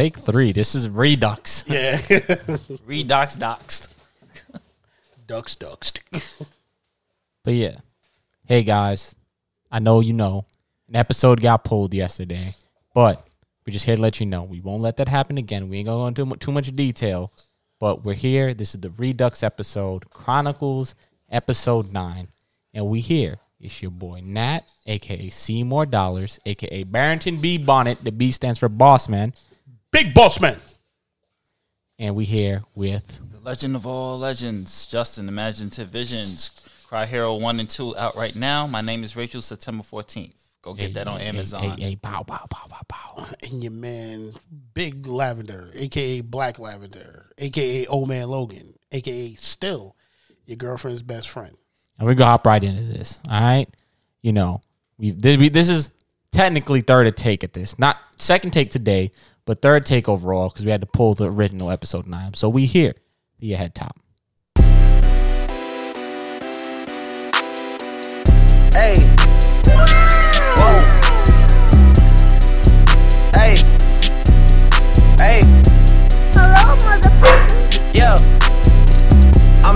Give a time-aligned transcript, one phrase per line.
[0.00, 0.50] take three.
[0.50, 1.62] This is Redux.
[1.66, 1.96] Yeah.
[2.88, 3.88] Redox doxed.
[5.26, 5.92] ducks, ducks.
[7.44, 7.76] But yeah.
[8.46, 9.14] Hey guys,
[9.70, 10.46] I know you know
[10.88, 12.54] an episode got pulled yesterday,
[12.94, 13.26] but
[13.66, 15.68] we're just here to let you know we won't let that happen again.
[15.68, 17.30] We ain't gonna go into mu- too much detail,
[17.78, 18.54] but we're here.
[18.54, 20.94] This is the Redux episode, Chronicles
[21.30, 22.28] episode nine,
[22.72, 23.38] and we here.
[23.60, 28.02] It's your boy Nat, aka Seymour Dollars, aka Barrington B Bonnet.
[28.02, 29.34] The B stands for Boss Man,
[29.92, 30.56] Big boss man.
[31.98, 34.86] and we here with The legend of all legends.
[34.86, 36.50] Justin, Imaginative Visions.
[36.86, 38.66] Cry Hero 1 and 2 out right now.
[38.66, 40.34] My name is Rachel, September 14th.
[40.62, 41.78] Go get that on Hey, Amazon.
[41.78, 43.26] Hey, hey, pow, pow, pow, pow, pow.
[43.50, 44.32] And your man,
[44.74, 49.96] Big Lavender, aka Black Lavender, aka Old Man Logan, aka Still,
[50.46, 51.56] your girlfriend's best friend.
[51.98, 53.20] And we're gonna hop right into this.
[53.28, 53.68] All right.
[54.20, 54.60] You know,
[54.98, 55.90] we this, we this is
[56.30, 57.78] technically third take at this.
[57.78, 59.12] Not second take today,
[59.50, 62.34] but third take overall because we had to pull the original episode nine.
[62.34, 62.94] So we here,
[63.40, 63.98] the head top.
[68.72, 70.09] Hey.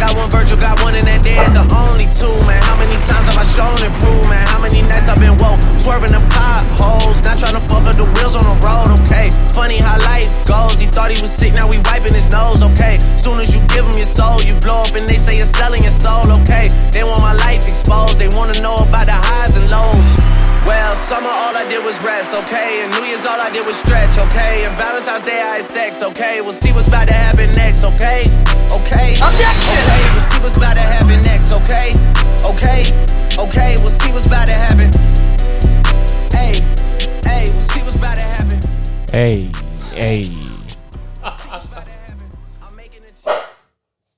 [0.00, 2.58] got one Virgil, got one in that it's the only two, man.
[2.64, 4.40] How many times have I shown and proved, man?
[4.48, 8.08] How many nights I've been woke, swerving the potholes, not trying to fuck up the
[8.16, 9.28] wheels on the road, okay?
[9.52, 12.96] Funny how life goes, he thought he was sick, now we wiping his nose, okay?
[13.20, 15.84] Soon as you give him your soul, you blow up and they say you're selling
[15.84, 16.72] your soul, okay?
[16.90, 18.80] They want my life exposed, they wanna know
[21.00, 22.82] summer all I did was rest, okay?
[22.84, 24.64] And New Year's all I did was stretch, okay?
[24.66, 26.40] And Valentine's Day I had sex, okay?
[26.40, 28.28] We'll see what's about to happen next, okay?
[28.70, 29.16] Okay?
[29.16, 31.92] Okay, we'll see what's about to happen next, okay?
[32.44, 32.84] Okay?
[33.40, 34.92] Okay, we'll see what's about to happen.
[36.30, 36.60] Hey,
[37.24, 38.60] hey, we'll see what's about to happen.
[39.10, 39.50] Hey,
[39.92, 40.30] hey,
[42.62, 43.30] I'm making a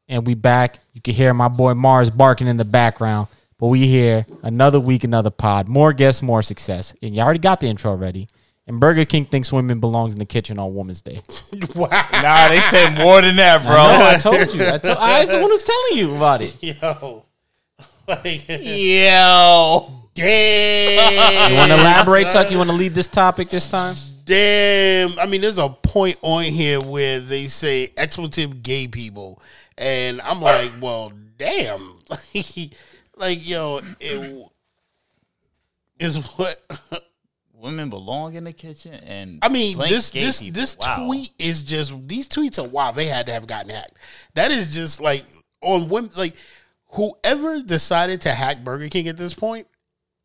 [0.08, 0.80] and we back.
[0.92, 3.28] You can hear my boy Mars barking in the background,
[3.62, 6.96] but we here another week, another pod, more guests, more success.
[7.00, 8.26] And you already got the intro ready.
[8.66, 11.22] And Burger King thinks women belongs in the kitchen on Women's Day.
[11.76, 11.86] Wow.
[12.12, 13.76] Nah, they said more than that, bro.
[13.76, 14.66] No, I told you.
[14.66, 16.56] I, told, I was the one who's telling you about it.
[16.60, 17.24] Yo.
[18.08, 20.08] Like, Yo.
[20.14, 21.52] damn.
[21.52, 22.50] You want to elaborate, Tuck?
[22.50, 23.94] You want to lead this topic this time?
[24.24, 25.16] Damn.
[25.20, 29.40] I mean, there's a point on here where they say expletive gay people.
[29.78, 32.00] And I'm like, well, damn.
[33.22, 34.48] Like, yo, it
[35.98, 36.60] is what
[37.54, 40.60] Women belong in the kitchen and I mean, this this people.
[40.60, 41.06] this Wow.
[41.06, 42.90] tweet is just these tweets are wow.
[42.90, 43.98] They had to have gotten hacked.
[44.34, 45.24] That is just like
[45.60, 46.10] on women.
[46.16, 46.34] Like
[46.88, 49.68] whoever decided to hack Burger King at this point,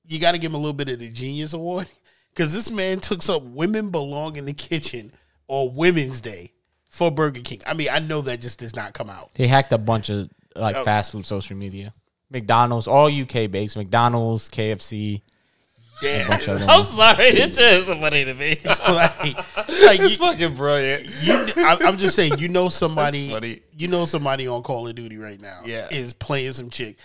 [0.08, 1.88] you got to give him a little bit of the genius award
[2.34, 5.12] because this man took up "Women Belong in the Kitchen"
[5.48, 6.54] or Women's Day
[6.90, 7.62] for Burger King.
[7.68, 9.36] I mean, I know that just does not come out.
[9.36, 10.84] They hacked a bunch of like Oh.
[10.84, 11.94] fast food social media.
[12.30, 13.78] McDonald's, all UK based.
[13.78, 15.22] McDonald's, KFC, a
[16.02, 16.70] Damn, bunch of them.
[16.72, 18.60] I'm sorry, this shit is funny to me.
[18.66, 18.88] like,
[19.26, 21.06] like it's you, fucking brilliant.
[21.24, 21.34] you,
[21.64, 25.42] I, I'm just saying, you know somebody, you know somebody on Call of Duty right
[25.42, 25.88] now, Yeah.
[25.90, 26.98] is playing some chick,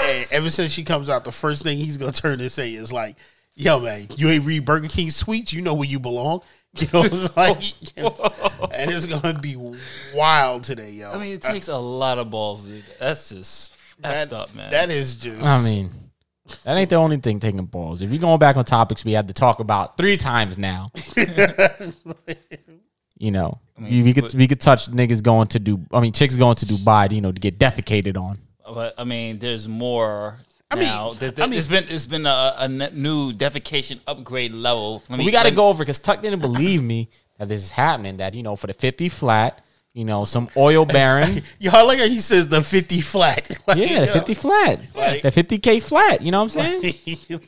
[0.00, 2.92] and ever since she comes out, the first thing he's gonna turn and say is
[2.92, 3.16] like,
[3.54, 5.52] "Yo, man, you ain't read Burger King sweets.
[5.52, 6.40] you know where you belong."
[6.78, 8.14] You know, like, you know,
[8.74, 9.56] and it's gonna be
[10.14, 11.10] wild today, yo.
[11.10, 12.64] I mean, it takes a lot of balls.
[12.64, 12.84] Dude.
[13.00, 14.70] That's just effed that, up, man.
[14.70, 15.42] that is just.
[15.42, 15.92] I mean,
[16.64, 18.02] that ain't the only thing taking balls.
[18.02, 20.90] If you're going back on topics we had to talk about three times now,
[23.18, 25.80] you know, mean, we could but- we could touch niggas going to do.
[25.92, 28.38] I mean, chicks going to Dubai, you know, to get defecated on.
[28.64, 30.38] but I mean, there's more.
[30.70, 31.12] I mean- now.
[31.12, 35.02] There's, I mean- it's been it's been a, a new defecation upgrade level.
[35.08, 37.08] Let me- we got to go over because Tuck didn't believe me
[37.38, 38.18] that this is happening.
[38.18, 39.62] That you know, for the fifty flat,
[39.96, 41.42] you know, some oil baron.
[41.58, 43.50] Yo, I like how he says the 50 flat.
[43.66, 44.78] Like, Yeah, the yo, 50 flat.
[44.94, 46.22] Like- the 50K flat.
[46.22, 46.94] You know what I'm saying?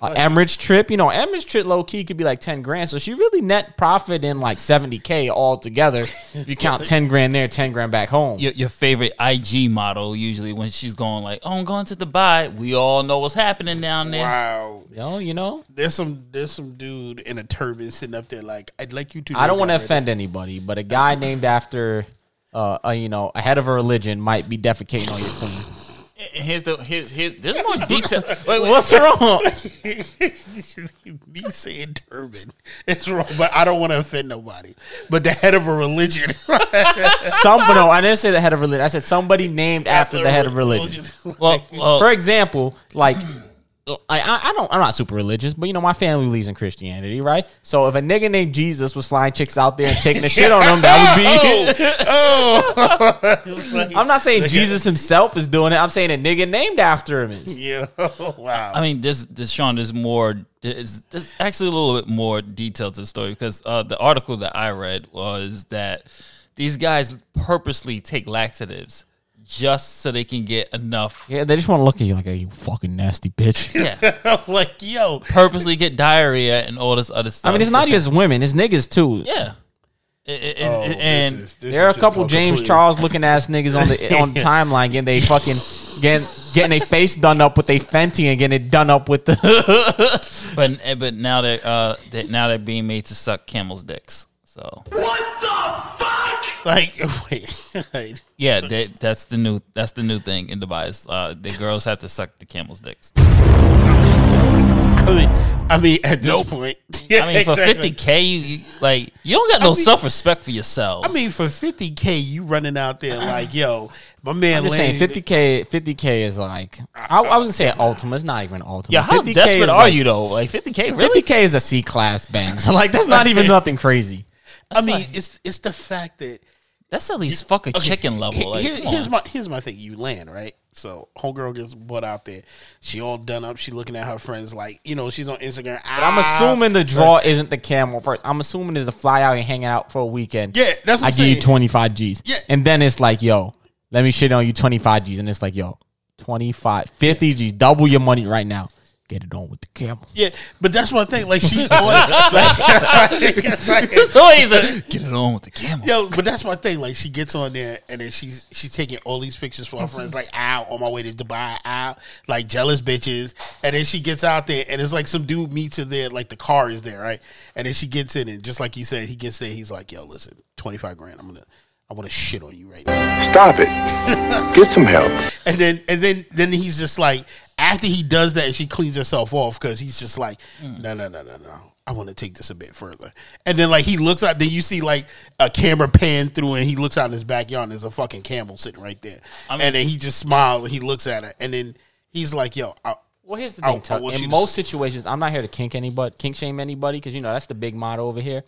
[0.02, 2.90] Uh, Emirates trip, you know, Emirates trip low key could be like 10 grand.
[2.90, 6.02] So she really net profit in like 70K altogether.
[6.34, 8.38] If you count 10 grand there, 10 grand back home.
[8.40, 12.52] your, your favorite IG model usually when she's going like, "Oh, I'm going to Dubai."
[12.54, 14.22] We all know what's happening down there.
[14.24, 14.82] Wow.
[14.90, 15.64] You know, you know?
[15.68, 19.22] There's some there's some dude in a turban sitting up there like I'd like you
[19.22, 19.38] to.
[19.38, 22.06] I don't want to offend anybody, but a guy named after,
[22.54, 26.32] uh, a, you know, a head of a religion might be defecating on your queen.
[26.32, 28.22] here's the here's here's there's more detail.
[28.46, 29.40] Wait, What's wrong?
[31.26, 32.50] Me saying turban
[32.86, 34.74] is wrong, but I don't want to offend nobody.
[35.08, 36.30] But the head of a religion,
[37.42, 38.84] Some, no, I didn't say the head of religion.
[38.84, 41.04] I said somebody named after the head of religion.
[41.38, 43.16] well, well, For example, like
[44.08, 46.54] I, I I don't I'm not super religious, but you know my family believes in
[46.54, 47.46] Christianity, right?
[47.62, 50.52] So if a nigga named Jesus was flying chicks out there and taking the shit
[50.52, 51.84] on them, that would be.
[52.08, 55.76] oh, I'm not saying Jesus himself is doing it.
[55.76, 57.58] I'm saying a nigga named after him is.
[57.58, 57.86] yeah,
[58.36, 58.72] wow.
[58.74, 60.40] I mean, this this Sean, there's more.
[60.60, 64.38] There's, there's actually a little bit more detail to the story because uh, the article
[64.38, 66.02] that I read was that
[66.56, 69.04] these guys purposely take laxatives
[69.48, 71.24] just so they can get enough.
[71.28, 74.36] Yeah, they just want to look at you like, "Hey, you fucking nasty bitch." Yeah,
[74.46, 77.48] like yo, purposely get diarrhea and all this other stuff.
[77.48, 79.22] I mean, it's not just women; it's niggas too.
[79.26, 79.54] Yeah,
[80.26, 83.24] It- it- it- Oh, this and is- this There are a couple James Charles looking
[83.24, 85.56] ass niggas on the on the timeline getting they fucking
[86.02, 89.24] getting getting their face done up with they Fenty and getting it done up with
[89.24, 89.36] the.
[90.56, 94.26] but eh, but now they're uh they now they're being made to suck camels' dicks.
[94.44, 94.82] So
[96.64, 97.00] Like,
[97.30, 100.88] wait, yeah, they, that's the new that's the new thing in Dubai.
[100.88, 103.12] Is, uh, the girls have to suck the camels' dicks.
[105.08, 105.28] I mean,
[105.70, 106.76] I mean, at this point,
[107.08, 107.74] yeah, I mean, for exactly.
[107.74, 111.06] fifty k, you, you like you don't got no mean- self respect for yourself.
[111.08, 113.90] I mean, for fifty k, you running out there like, yo,
[114.22, 114.58] my man.
[114.58, 118.16] I'm just saying, 50k, 50k is like I, I wasn't saying ultimate.
[118.16, 118.94] It's not even ultimate.
[118.94, 120.24] yeah, how 50K desperate are like- you though?
[120.26, 121.22] Like fifty k, really?
[121.22, 122.68] 50k is a C class Benz.
[122.68, 124.26] like that's not even nothing crazy.
[124.70, 126.40] I mean, like- it's it's the fact that
[126.90, 128.40] That's at least fuck a okay, chicken level.
[128.40, 129.12] he- Like, here- here's on.
[129.12, 129.76] my here's my thing.
[129.78, 132.40] You land right, so homegirl gets brought out there.
[132.80, 133.58] She all done up.
[133.58, 135.82] She looking at her friends like, you know, she's on Instagram.
[135.82, 138.22] But I'm ah, assuming the draw isn't the camel first.
[138.24, 140.56] I'm assuming it's the fly out and hang out for a weekend.
[140.56, 142.22] Yeah, that's what I I'm give you 25 G's.
[142.24, 142.36] Yeah.
[142.48, 143.54] And then it's like, yo,
[143.90, 145.18] let me shit on you 25 G's.
[145.18, 145.78] And it's like, yo,
[146.18, 147.52] 25, 50 G's.
[147.52, 148.68] Double your money right now.
[149.08, 150.06] Get it on with the camel.
[150.12, 150.28] Yeah,
[150.60, 151.26] but that's my thing.
[151.28, 155.86] Like she's on, like, like, So he's the, get it on with the camel.
[155.86, 156.78] Yo, but that's my thing.
[156.78, 159.86] Like she gets on there and then she's she's taking all these pictures for her
[159.86, 161.96] friends, like ow, on my way to Dubai, ow,
[162.26, 163.32] like jealous bitches.
[163.64, 166.28] And then she gets out there and it's like some dude meets her there, like
[166.28, 167.22] the car is there, right?
[167.56, 169.90] And then she gets in and just like you said, he gets there, he's like,
[169.90, 171.44] Yo, listen, twenty five grand, I'm gonna
[171.90, 173.20] I wanna shit on you right now.
[173.20, 173.68] Stop it.
[174.54, 175.10] Get some help.
[175.46, 177.24] And then and then then he's just like
[177.58, 180.80] after he does that and she cleans herself off because he's just like, mm.
[180.80, 181.54] no, no, no, no, no.
[181.86, 183.12] I want to take this a bit further.
[183.46, 185.06] And then like he looks out, then you see like
[185.40, 188.22] a camera pan through and he looks out in his backyard and there's a fucking
[188.22, 189.18] camel sitting right there.
[189.48, 191.74] and then he just smiles and he looks at her and then
[192.10, 192.94] he's like, yo, I,
[193.24, 194.02] Well, here's the thing, I Tuck.
[194.02, 197.14] want In most s- situations, I'm not here to kink anybody, kink shame anybody, because
[197.14, 198.42] you know that's the big motto over here.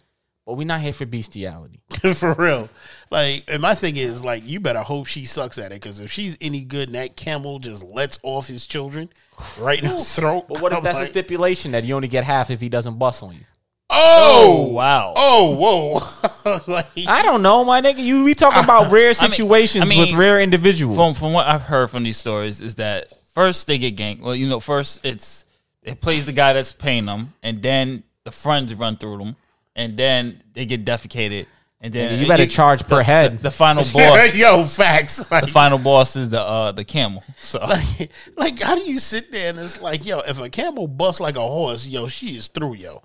[0.46, 1.80] But we're not here for bestiality.
[2.14, 2.68] for real.
[3.10, 6.10] Like, and my thing is like, you better hope she sucks at it because if
[6.10, 9.10] she's any good and that camel just lets off his children
[9.58, 10.46] right in his throat.
[10.48, 12.68] But what if I'm that's like, a stipulation that you only get half if he
[12.68, 13.44] doesn't bust on you?
[13.90, 14.66] Oh!
[14.68, 15.12] oh, wow.
[15.16, 16.58] Oh, whoa.
[16.72, 17.98] like, I don't know, my nigga.
[17.98, 20.96] You we talking about rare I mean- situations I mean, with rare individuals.
[20.96, 24.20] From from what I've heard from these stories is that first they get ganked.
[24.20, 25.44] Well, you know, first it's
[25.82, 29.36] it plays the guy that's paying them, and then the friends run through them,
[29.80, 31.46] and then they get defecated,
[31.80, 33.38] and then you better charge per the- head.
[33.38, 35.30] The, the final boss, Yo, facts.
[35.30, 37.24] Like, the final boss is the uh the camel.
[37.38, 40.86] So like, like, how do you sit there and it's like, yo, if a camel
[40.86, 43.02] busts like a horse, yo, she is through, yo.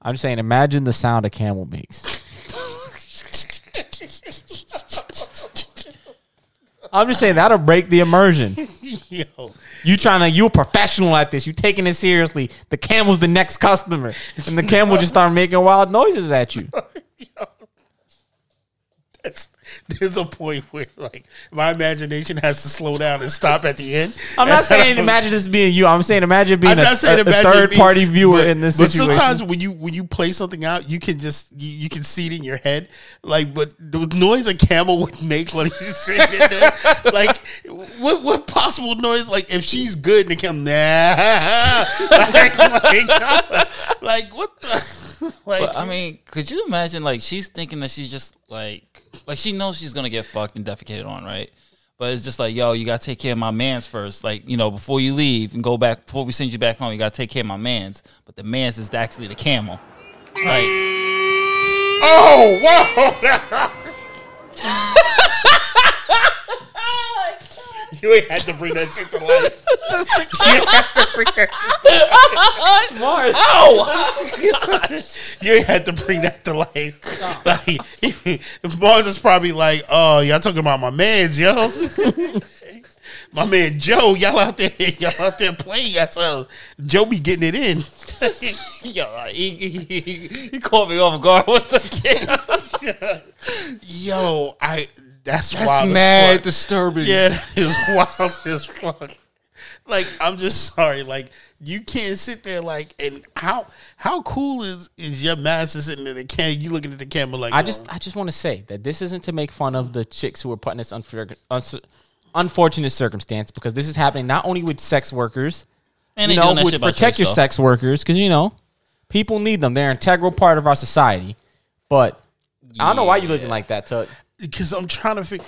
[0.00, 2.22] I'm just saying, imagine the sound a camel makes.
[6.92, 8.54] I'm just saying that'll break the immersion.
[9.08, 9.24] Yo,
[9.86, 11.46] You trying to you a professional at this.
[11.46, 12.50] You taking it seriously.
[12.70, 14.12] The camel's the next customer,
[14.48, 16.68] and the camel just start making wild noises at you.
[19.88, 23.76] that's, there's a point where like my imagination has to slow down and stop at
[23.76, 24.16] the end.
[24.38, 25.86] I'm not saying imagine this being you.
[25.86, 28.60] I'm saying imagine being I'm a, saying a- a third me, party viewer but- in
[28.60, 29.12] this but situation.
[29.12, 32.26] sometimes when you when you play something out, you can just you, you can see
[32.26, 32.88] it in your head.
[33.22, 36.72] Like, but the noise a camel would make when he's sitting there,
[37.12, 37.38] like
[37.98, 39.28] what what possible noise?
[39.28, 40.70] Like if she's good and it come nah,
[42.10, 45.60] like, like, like what the like?
[45.60, 48.95] But I mean, could you imagine like she's thinking that she's just like
[49.26, 51.50] like she knows she's gonna get fucked and defecated on, right?
[51.98, 54.22] But it's just like, yo, you gotta take care of my man's first.
[54.22, 56.92] Like, you know, before you leave and go back before we send you back home,
[56.92, 58.02] you gotta take care of my man's.
[58.24, 59.80] But the man's is actually the camel.
[60.34, 60.66] Like
[62.02, 63.82] oh whoa!
[68.02, 69.64] you ain't had to bring that shit to life.
[69.90, 69.96] you
[70.66, 71.88] had to bring that shit to
[72.60, 73.00] life.
[73.00, 73.34] Mars.
[73.36, 73.84] Ow!
[73.88, 74.98] Oh,
[75.40, 77.00] You ain't had to bring that to life.
[77.44, 77.80] Like,
[78.78, 81.68] Mars is probably like, "Oh, y'all talking about my man's, yo."
[83.32, 85.98] My man Joe, y'all out there, y'all out there playing.
[85.98, 86.44] I saw
[86.84, 87.82] Joe be getting it in.
[88.82, 92.26] Yo, he, he, he, he caught me off guard with the kid.
[93.82, 94.88] Yo, I
[95.26, 95.88] that's, That's wild.
[95.88, 96.42] as mad fuck.
[96.42, 97.06] disturbing.
[97.06, 97.76] Yeah, that is
[98.18, 99.10] wild as fuck.
[99.88, 101.02] Like, I'm just sorry.
[101.02, 101.30] Like,
[101.60, 103.66] you can't sit there like, and how
[103.96, 107.36] how cool is is your master sitting in the can You looking at the camera
[107.36, 109.74] like, I oh, just I just want to say that this isn't to make fun
[109.76, 111.74] of the chicks who are put in this unfor- uns-
[112.34, 115.66] unfortunate circumstance because this is happening not only with sex workers,
[116.16, 117.32] And you they know, doing that with shit by protect your though.
[117.32, 118.54] sex workers because you know
[119.08, 119.72] people need them.
[119.74, 121.36] They're an integral part of our society.
[121.88, 122.20] But
[122.80, 123.86] I don't know why you looking like that.
[123.86, 125.46] To because I'm trying to figure.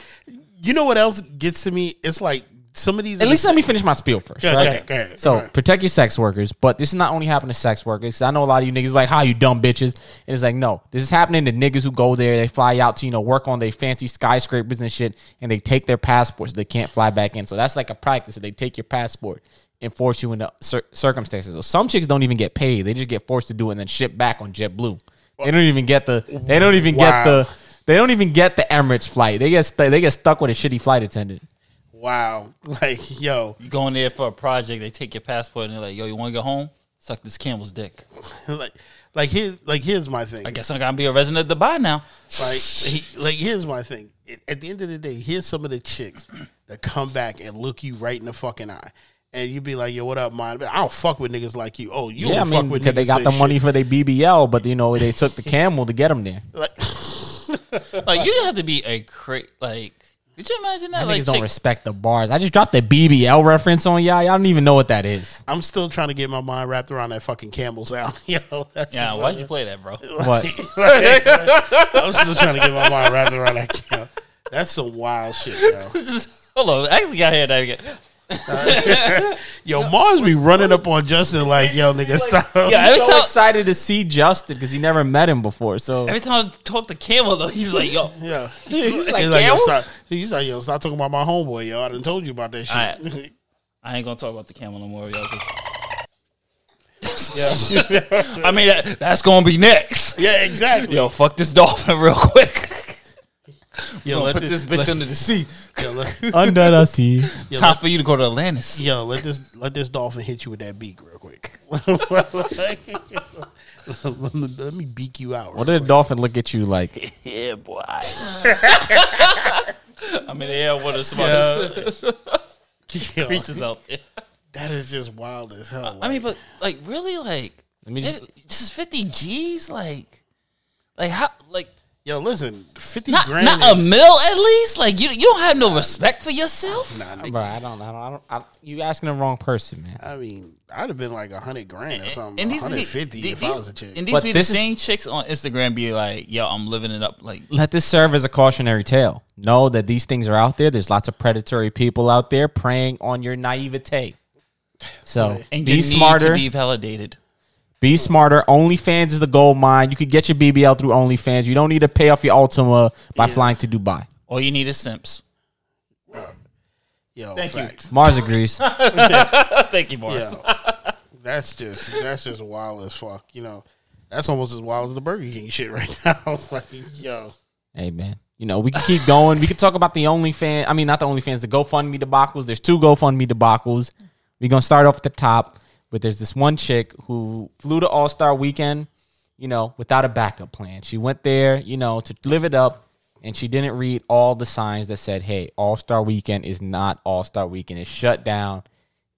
[0.61, 1.95] You know what else gets to me?
[2.03, 3.21] It's like some of these.
[3.21, 4.43] at least let me finish my spiel first.
[4.43, 4.67] Go right?
[4.67, 7.59] ahead, go ahead, so protect your sex workers, but this is not only happening to
[7.59, 8.23] sex workers.
[8.23, 10.55] I know a lot of you niggas like, how you dumb bitches, and it's like,
[10.55, 13.21] no, this is happening to niggas who go there, they fly out to you know
[13.21, 17.11] work on their fancy skyscrapers and shit, and they take their passports, they can't fly
[17.11, 17.47] back in.
[17.47, 18.35] So that's like a practice.
[18.37, 19.43] That they take your passport
[19.81, 21.55] and force you into cir- circumstances.
[21.55, 23.81] So some chicks don't even get paid; they just get forced to do it and
[23.81, 25.01] then ship back on JetBlue.
[25.39, 26.25] They don't even get the.
[26.29, 27.11] They don't even Wow.
[27.11, 27.49] get the.
[27.89, 29.41] They don't even get the Emirates flight.
[29.41, 31.41] They get st- they get stuck with a shitty flight attendant.
[31.91, 32.53] wow,
[32.83, 35.81] like yo, You go in there for a project, they take your passport, and they're
[35.81, 36.69] like, "Yo, you want to go home?
[36.99, 38.05] Suck this camel's dick."
[38.49, 38.73] like
[39.15, 40.47] like here's like here's my thing.
[40.47, 42.05] I guess I'm gonna be a resident of Dubai now.
[42.39, 44.11] Like, he, like here's my thing.
[44.31, 46.27] At- At the end of the day, here's some of the chicks
[46.67, 48.93] that come back and look you right in the fucking eye,
[49.33, 50.63] and you be like, "Yo, what up, man?
[50.63, 51.91] I don't fuck with niggas like you.
[51.91, 53.73] Oh, you yeah, I don't fuck mean with because they got that the money for
[53.73, 56.43] their BBL, but you know they took the camel to get them there.
[56.53, 56.77] Like,
[58.07, 59.93] Like you have to be a cra Like,
[60.37, 61.05] could you imagine that?
[61.05, 62.31] Niggas Like, don't chick- respect the bars.
[62.31, 64.23] I just dropped the BBL reference on y'all.
[64.23, 65.43] Y'all don't even know what that is.
[65.49, 68.15] I'm still trying to get my mind wrapped around that fucking camel sound.
[68.27, 68.41] Yo,
[68.73, 69.97] that's yeah, just why'd you play that, bro?
[70.25, 70.45] What?
[71.95, 74.09] I'm still trying to get my mind wrapped around that camel.
[74.53, 75.55] That's some wild shit,
[75.93, 76.03] bro.
[76.57, 77.79] Hold on, I actually got here that again.
[79.65, 82.47] Yo, Mars be running up on Justin like, yo, nigga, stop.
[82.55, 85.79] Yeah, every so time, excited to see Justin because he never met him before.
[85.79, 88.49] So every time I talk to Camel though, he's like, "Yo, Yeah.
[88.67, 89.85] he's He's like, like, yo, stop.
[90.09, 91.81] He's like, yo, stop talking about my homeboy, yo.
[91.83, 92.77] I done told you about that shit.
[92.77, 93.33] Alright.
[93.83, 95.43] I ain't gonna talk about the Camel no more, yo." 'cause-
[97.91, 98.01] yeah.
[98.45, 100.19] I mean, that, that's gonna be next.
[100.19, 100.97] yeah, exactly.
[100.97, 102.68] Yo, fuck this dolphin real quick.
[104.05, 105.47] yo, Gonna let put this bitch let, under the sea.
[105.83, 107.23] yo, let, under the sea.
[107.51, 108.81] yo, Time let, for you to go to Atlantis.
[108.81, 111.51] yo, let this let this dolphin hit you with that beak real quick.
[111.71, 111.87] let,
[114.35, 115.55] me, let me beak you out.
[115.55, 117.13] What did the dolphin look at you like?
[117.25, 117.83] Yeah, boy.
[120.29, 122.05] I'm in the air with the smartest
[123.17, 123.99] Yo, creatures out there.
[124.53, 125.99] that is just wild as hell.
[126.01, 127.53] I mean, but like, really, like,
[127.85, 128.23] Let me just.
[128.23, 130.23] it- this is 50 G's, like,
[130.97, 131.69] like how, like,
[132.09, 133.45] yo, listen, fifty not grand.
[133.45, 134.79] not a is, mil at least.
[134.79, 136.99] Like, you you don't have no respect for yourself.
[136.99, 138.23] Nah, nigga, Bro, I don't, I don't, I don't.
[138.31, 139.99] I, you asking the wrong person, man.
[140.03, 142.41] I mean, I'd have been like a hundred grand or something.
[142.41, 143.93] And One these hundred be, fifty the- if these, I was a chick.
[143.97, 146.67] and these But be the this is- same chicks on Instagram be like, "Yo, I'm
[146.67, 149.23] living it up." Like, Let this serve as a cautionary tale.
[149.37, 150.71] Know that these things are out there.
[150.71, 154.15] There's lots of predatory people out there preying on your naivete.
[155.05, 156.27] So and be you smarter.
[156.35, 157.17] need to be validated.
[157.81, 158.43] Be smarter.
[158.49, 159.91] OnlyFans is the gold mine.
[159.91, 161.45] You could get your BBL through OnlyFans.
[161.45, 164.07] You don't need to pay off your Altima by flying to Dubai.
[164.27, 165.23] All you need is simps.
[167.15, 167.69] Yo, Thank you.
[167.91, 168.59] Mars agrees.
[169.71, 170.33] Thank you, Morris.
[170.33, 173.25] Yo, that's just that's just wild as fuck.
[173.33, 173.65] You know,
[174.09, 176.39] that's almost as wild as the Burger King shit right now.
[176.53, 177.33] like, yo,
[177.75, 179.41] hey man, you know we can keep going.
[179.41, 180.67] We can talk about the OnlyFans.
[180.69, 181.41] I mean, not the OnlyFans.
[181.41, 182.47] The GoFundMe debacles.
[182.47, 183.91] There's two GoFundMe debacles.
[184.41, 185.59] We're gonna start off at the top.
[185.91, 188.89] But there's this one chick who flew to All Star Weekend,
[189.37, 190.83] you know, without a backup plan.
[190.83, 192.89] She went there, you know, to live it up,
[193.23, 197.01] and she didn't read all the signs that said, "Hey, All Star Weekend is not
[197.05, 197.81] All Star Weekend.
[197.81, 198.65] It's shut down,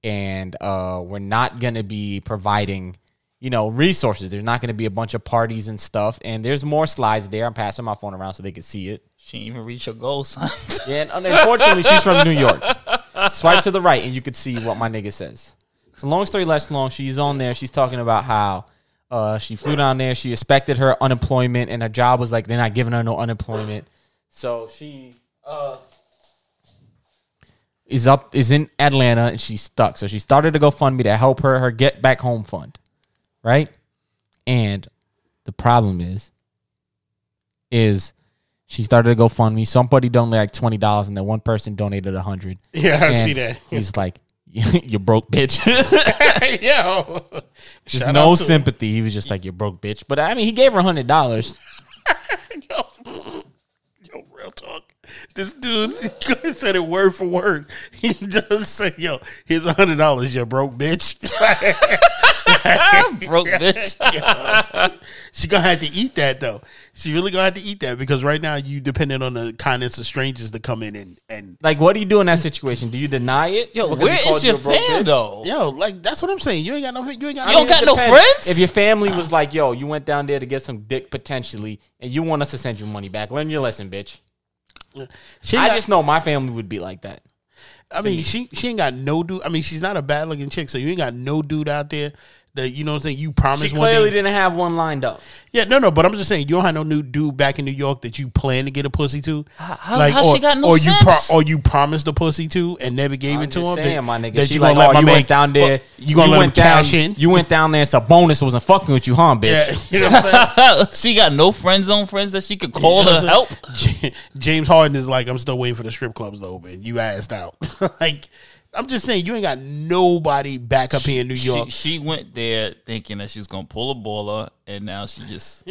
[0.04, 2.96] and uh, we're not gonna be providing."
[3.42, 4.30] You know, resources.
[4.30, 6.18] There's not going to be a bunch of parties and stuff.
[6.22, 7.46] And there's more slides there.
[7.46, 9.02] I'm passing my phone around so they can see it.
[9.16, 10.50] She didn't even reach your goal, son.
[10.86, 12.62] Yeah, and unfortunately, she's from New York.
[13.30, 15.54] Swipe to the right, and you could see what my nigga says.
[16.00, 17.54] So, long story less long, she's on there.
[17.54, 18.64] She's talking about how
[19.10, 20.14] uh, she flew down there.
[20.14, 23.86] She expected her unemployment, and her job was like they're not giving her no unemployment.
[24.30, 25.12] So she
[25.44, 25.76] uh,
[27.84, 29.98] is up is in Atlanta, and she's stuck.
[29.98, 32.78] So she started to GoFundMe to help her her get back home fund,
[33.42, 33.68] right?
[34.46, 34.88] And
[35.44, 36.30] the problem is,
[37.70, 38.14] is
[38.64, 39.66] she started to GoFundMe.
[39.66, 42.56] Somebody donated like twenty dollars, and then one person donated a hundred.
[42.72, 43.60] yeah, I And see that.
[43.68, 44.18] He's like,
[44.52, 45.64] "You broke, bitch."
[46.62, 47.20] yo,
[47.84, 48.92] Just Shout no sympathy.
[48.92, 51.58] He was just like, "You broke, bitch." But I mean, he gave her hundred dollars.
[52.70, 52.86] yo,
[54.12, 54.92] yo, real talk.
[55.34, 55.92] this dude
[56.54, 57.70] said it word for word.
[57.92, 61.16] He does say, "Yo, here's a hundred dollars, you broke bitch."
[62.64, 63.96] I'm broke bitch.
[65.32, 66.60] she gonna have to eat that though.
[66.94, 69.98] She really gonna have to eat that because right now you dependent on the kindness
[69.98, 72.90] of strangers to come in and and Like, what do you do in that situation?
[72.90, 73.74] Do you deny it?
[73.74, 75.42] Yo, Because where he called is your a fam though?
[75.46, 76.64] yo, like that's what I'm saying.
[76.64, 77.66] You ain't got no, you ain't got You no.
[77.66, 78.48] don't got no friends?
[78.48, 81.80] If your family was like, "Yo, you went down there to get some dick potentially,
[82.00, 84.18] and you want us to send you money back," learn your lesson, bitch.
[85.42, 87.22] She I got- just know my family would be like that.
[87.92, 89.42] I mean, she she ain't got no dude.
[89.44, 91.90] I mean, she's not a bad looking chick, so you ain't got no dude out
[91.90, 92.12] there
[92.54, 93.18] that you know what I'm saying.
[93.18, 94.16] You She promised one clearly day.
[94.16, 95.20] didn't have one lined up.
[95.52, 97.64] Yeah, no, no, but I'm just saying you don't have no new dude back in
[97.64, 99.44] New York that you plan to get a pussy to.
[99.56, 101.30] How- how she got no or you sense?
[101.30, 103.76] or you promised a pussy to and never gave I'm it to him.
[103.76, 104.36] saying, that, my nigga.
[104.36, 105.80] that she you like, gonna oh, let oh, my you man went down there.
[105.98, 107.14] You gonna let him went down, cash in?
[107.16, 107.82] You went down there.
[107.82, 108.42] It's a bonus.
[108.42, 109.90] It wasn't fucking with you, huh, bitch?
[109.90, 110.24] yeah, you know what
[110.58, 110.86] I'm saying?
[110.94, 113.48] she got no friend zone friends that she could call You know to help.
[114.38, 116.82] James Harden is like, I'm still waiting for the strip clubs though, man.
[116.82, 117.56] You asked out.
[118.00, 118.28] like,
[118.72, 121.70] I'm just saying, you ain't got nobody back up here in New York.
[121.70, 125.22] She, she went there thinking that she was gonna pull a baller, and now she
[125.26, 125.64] just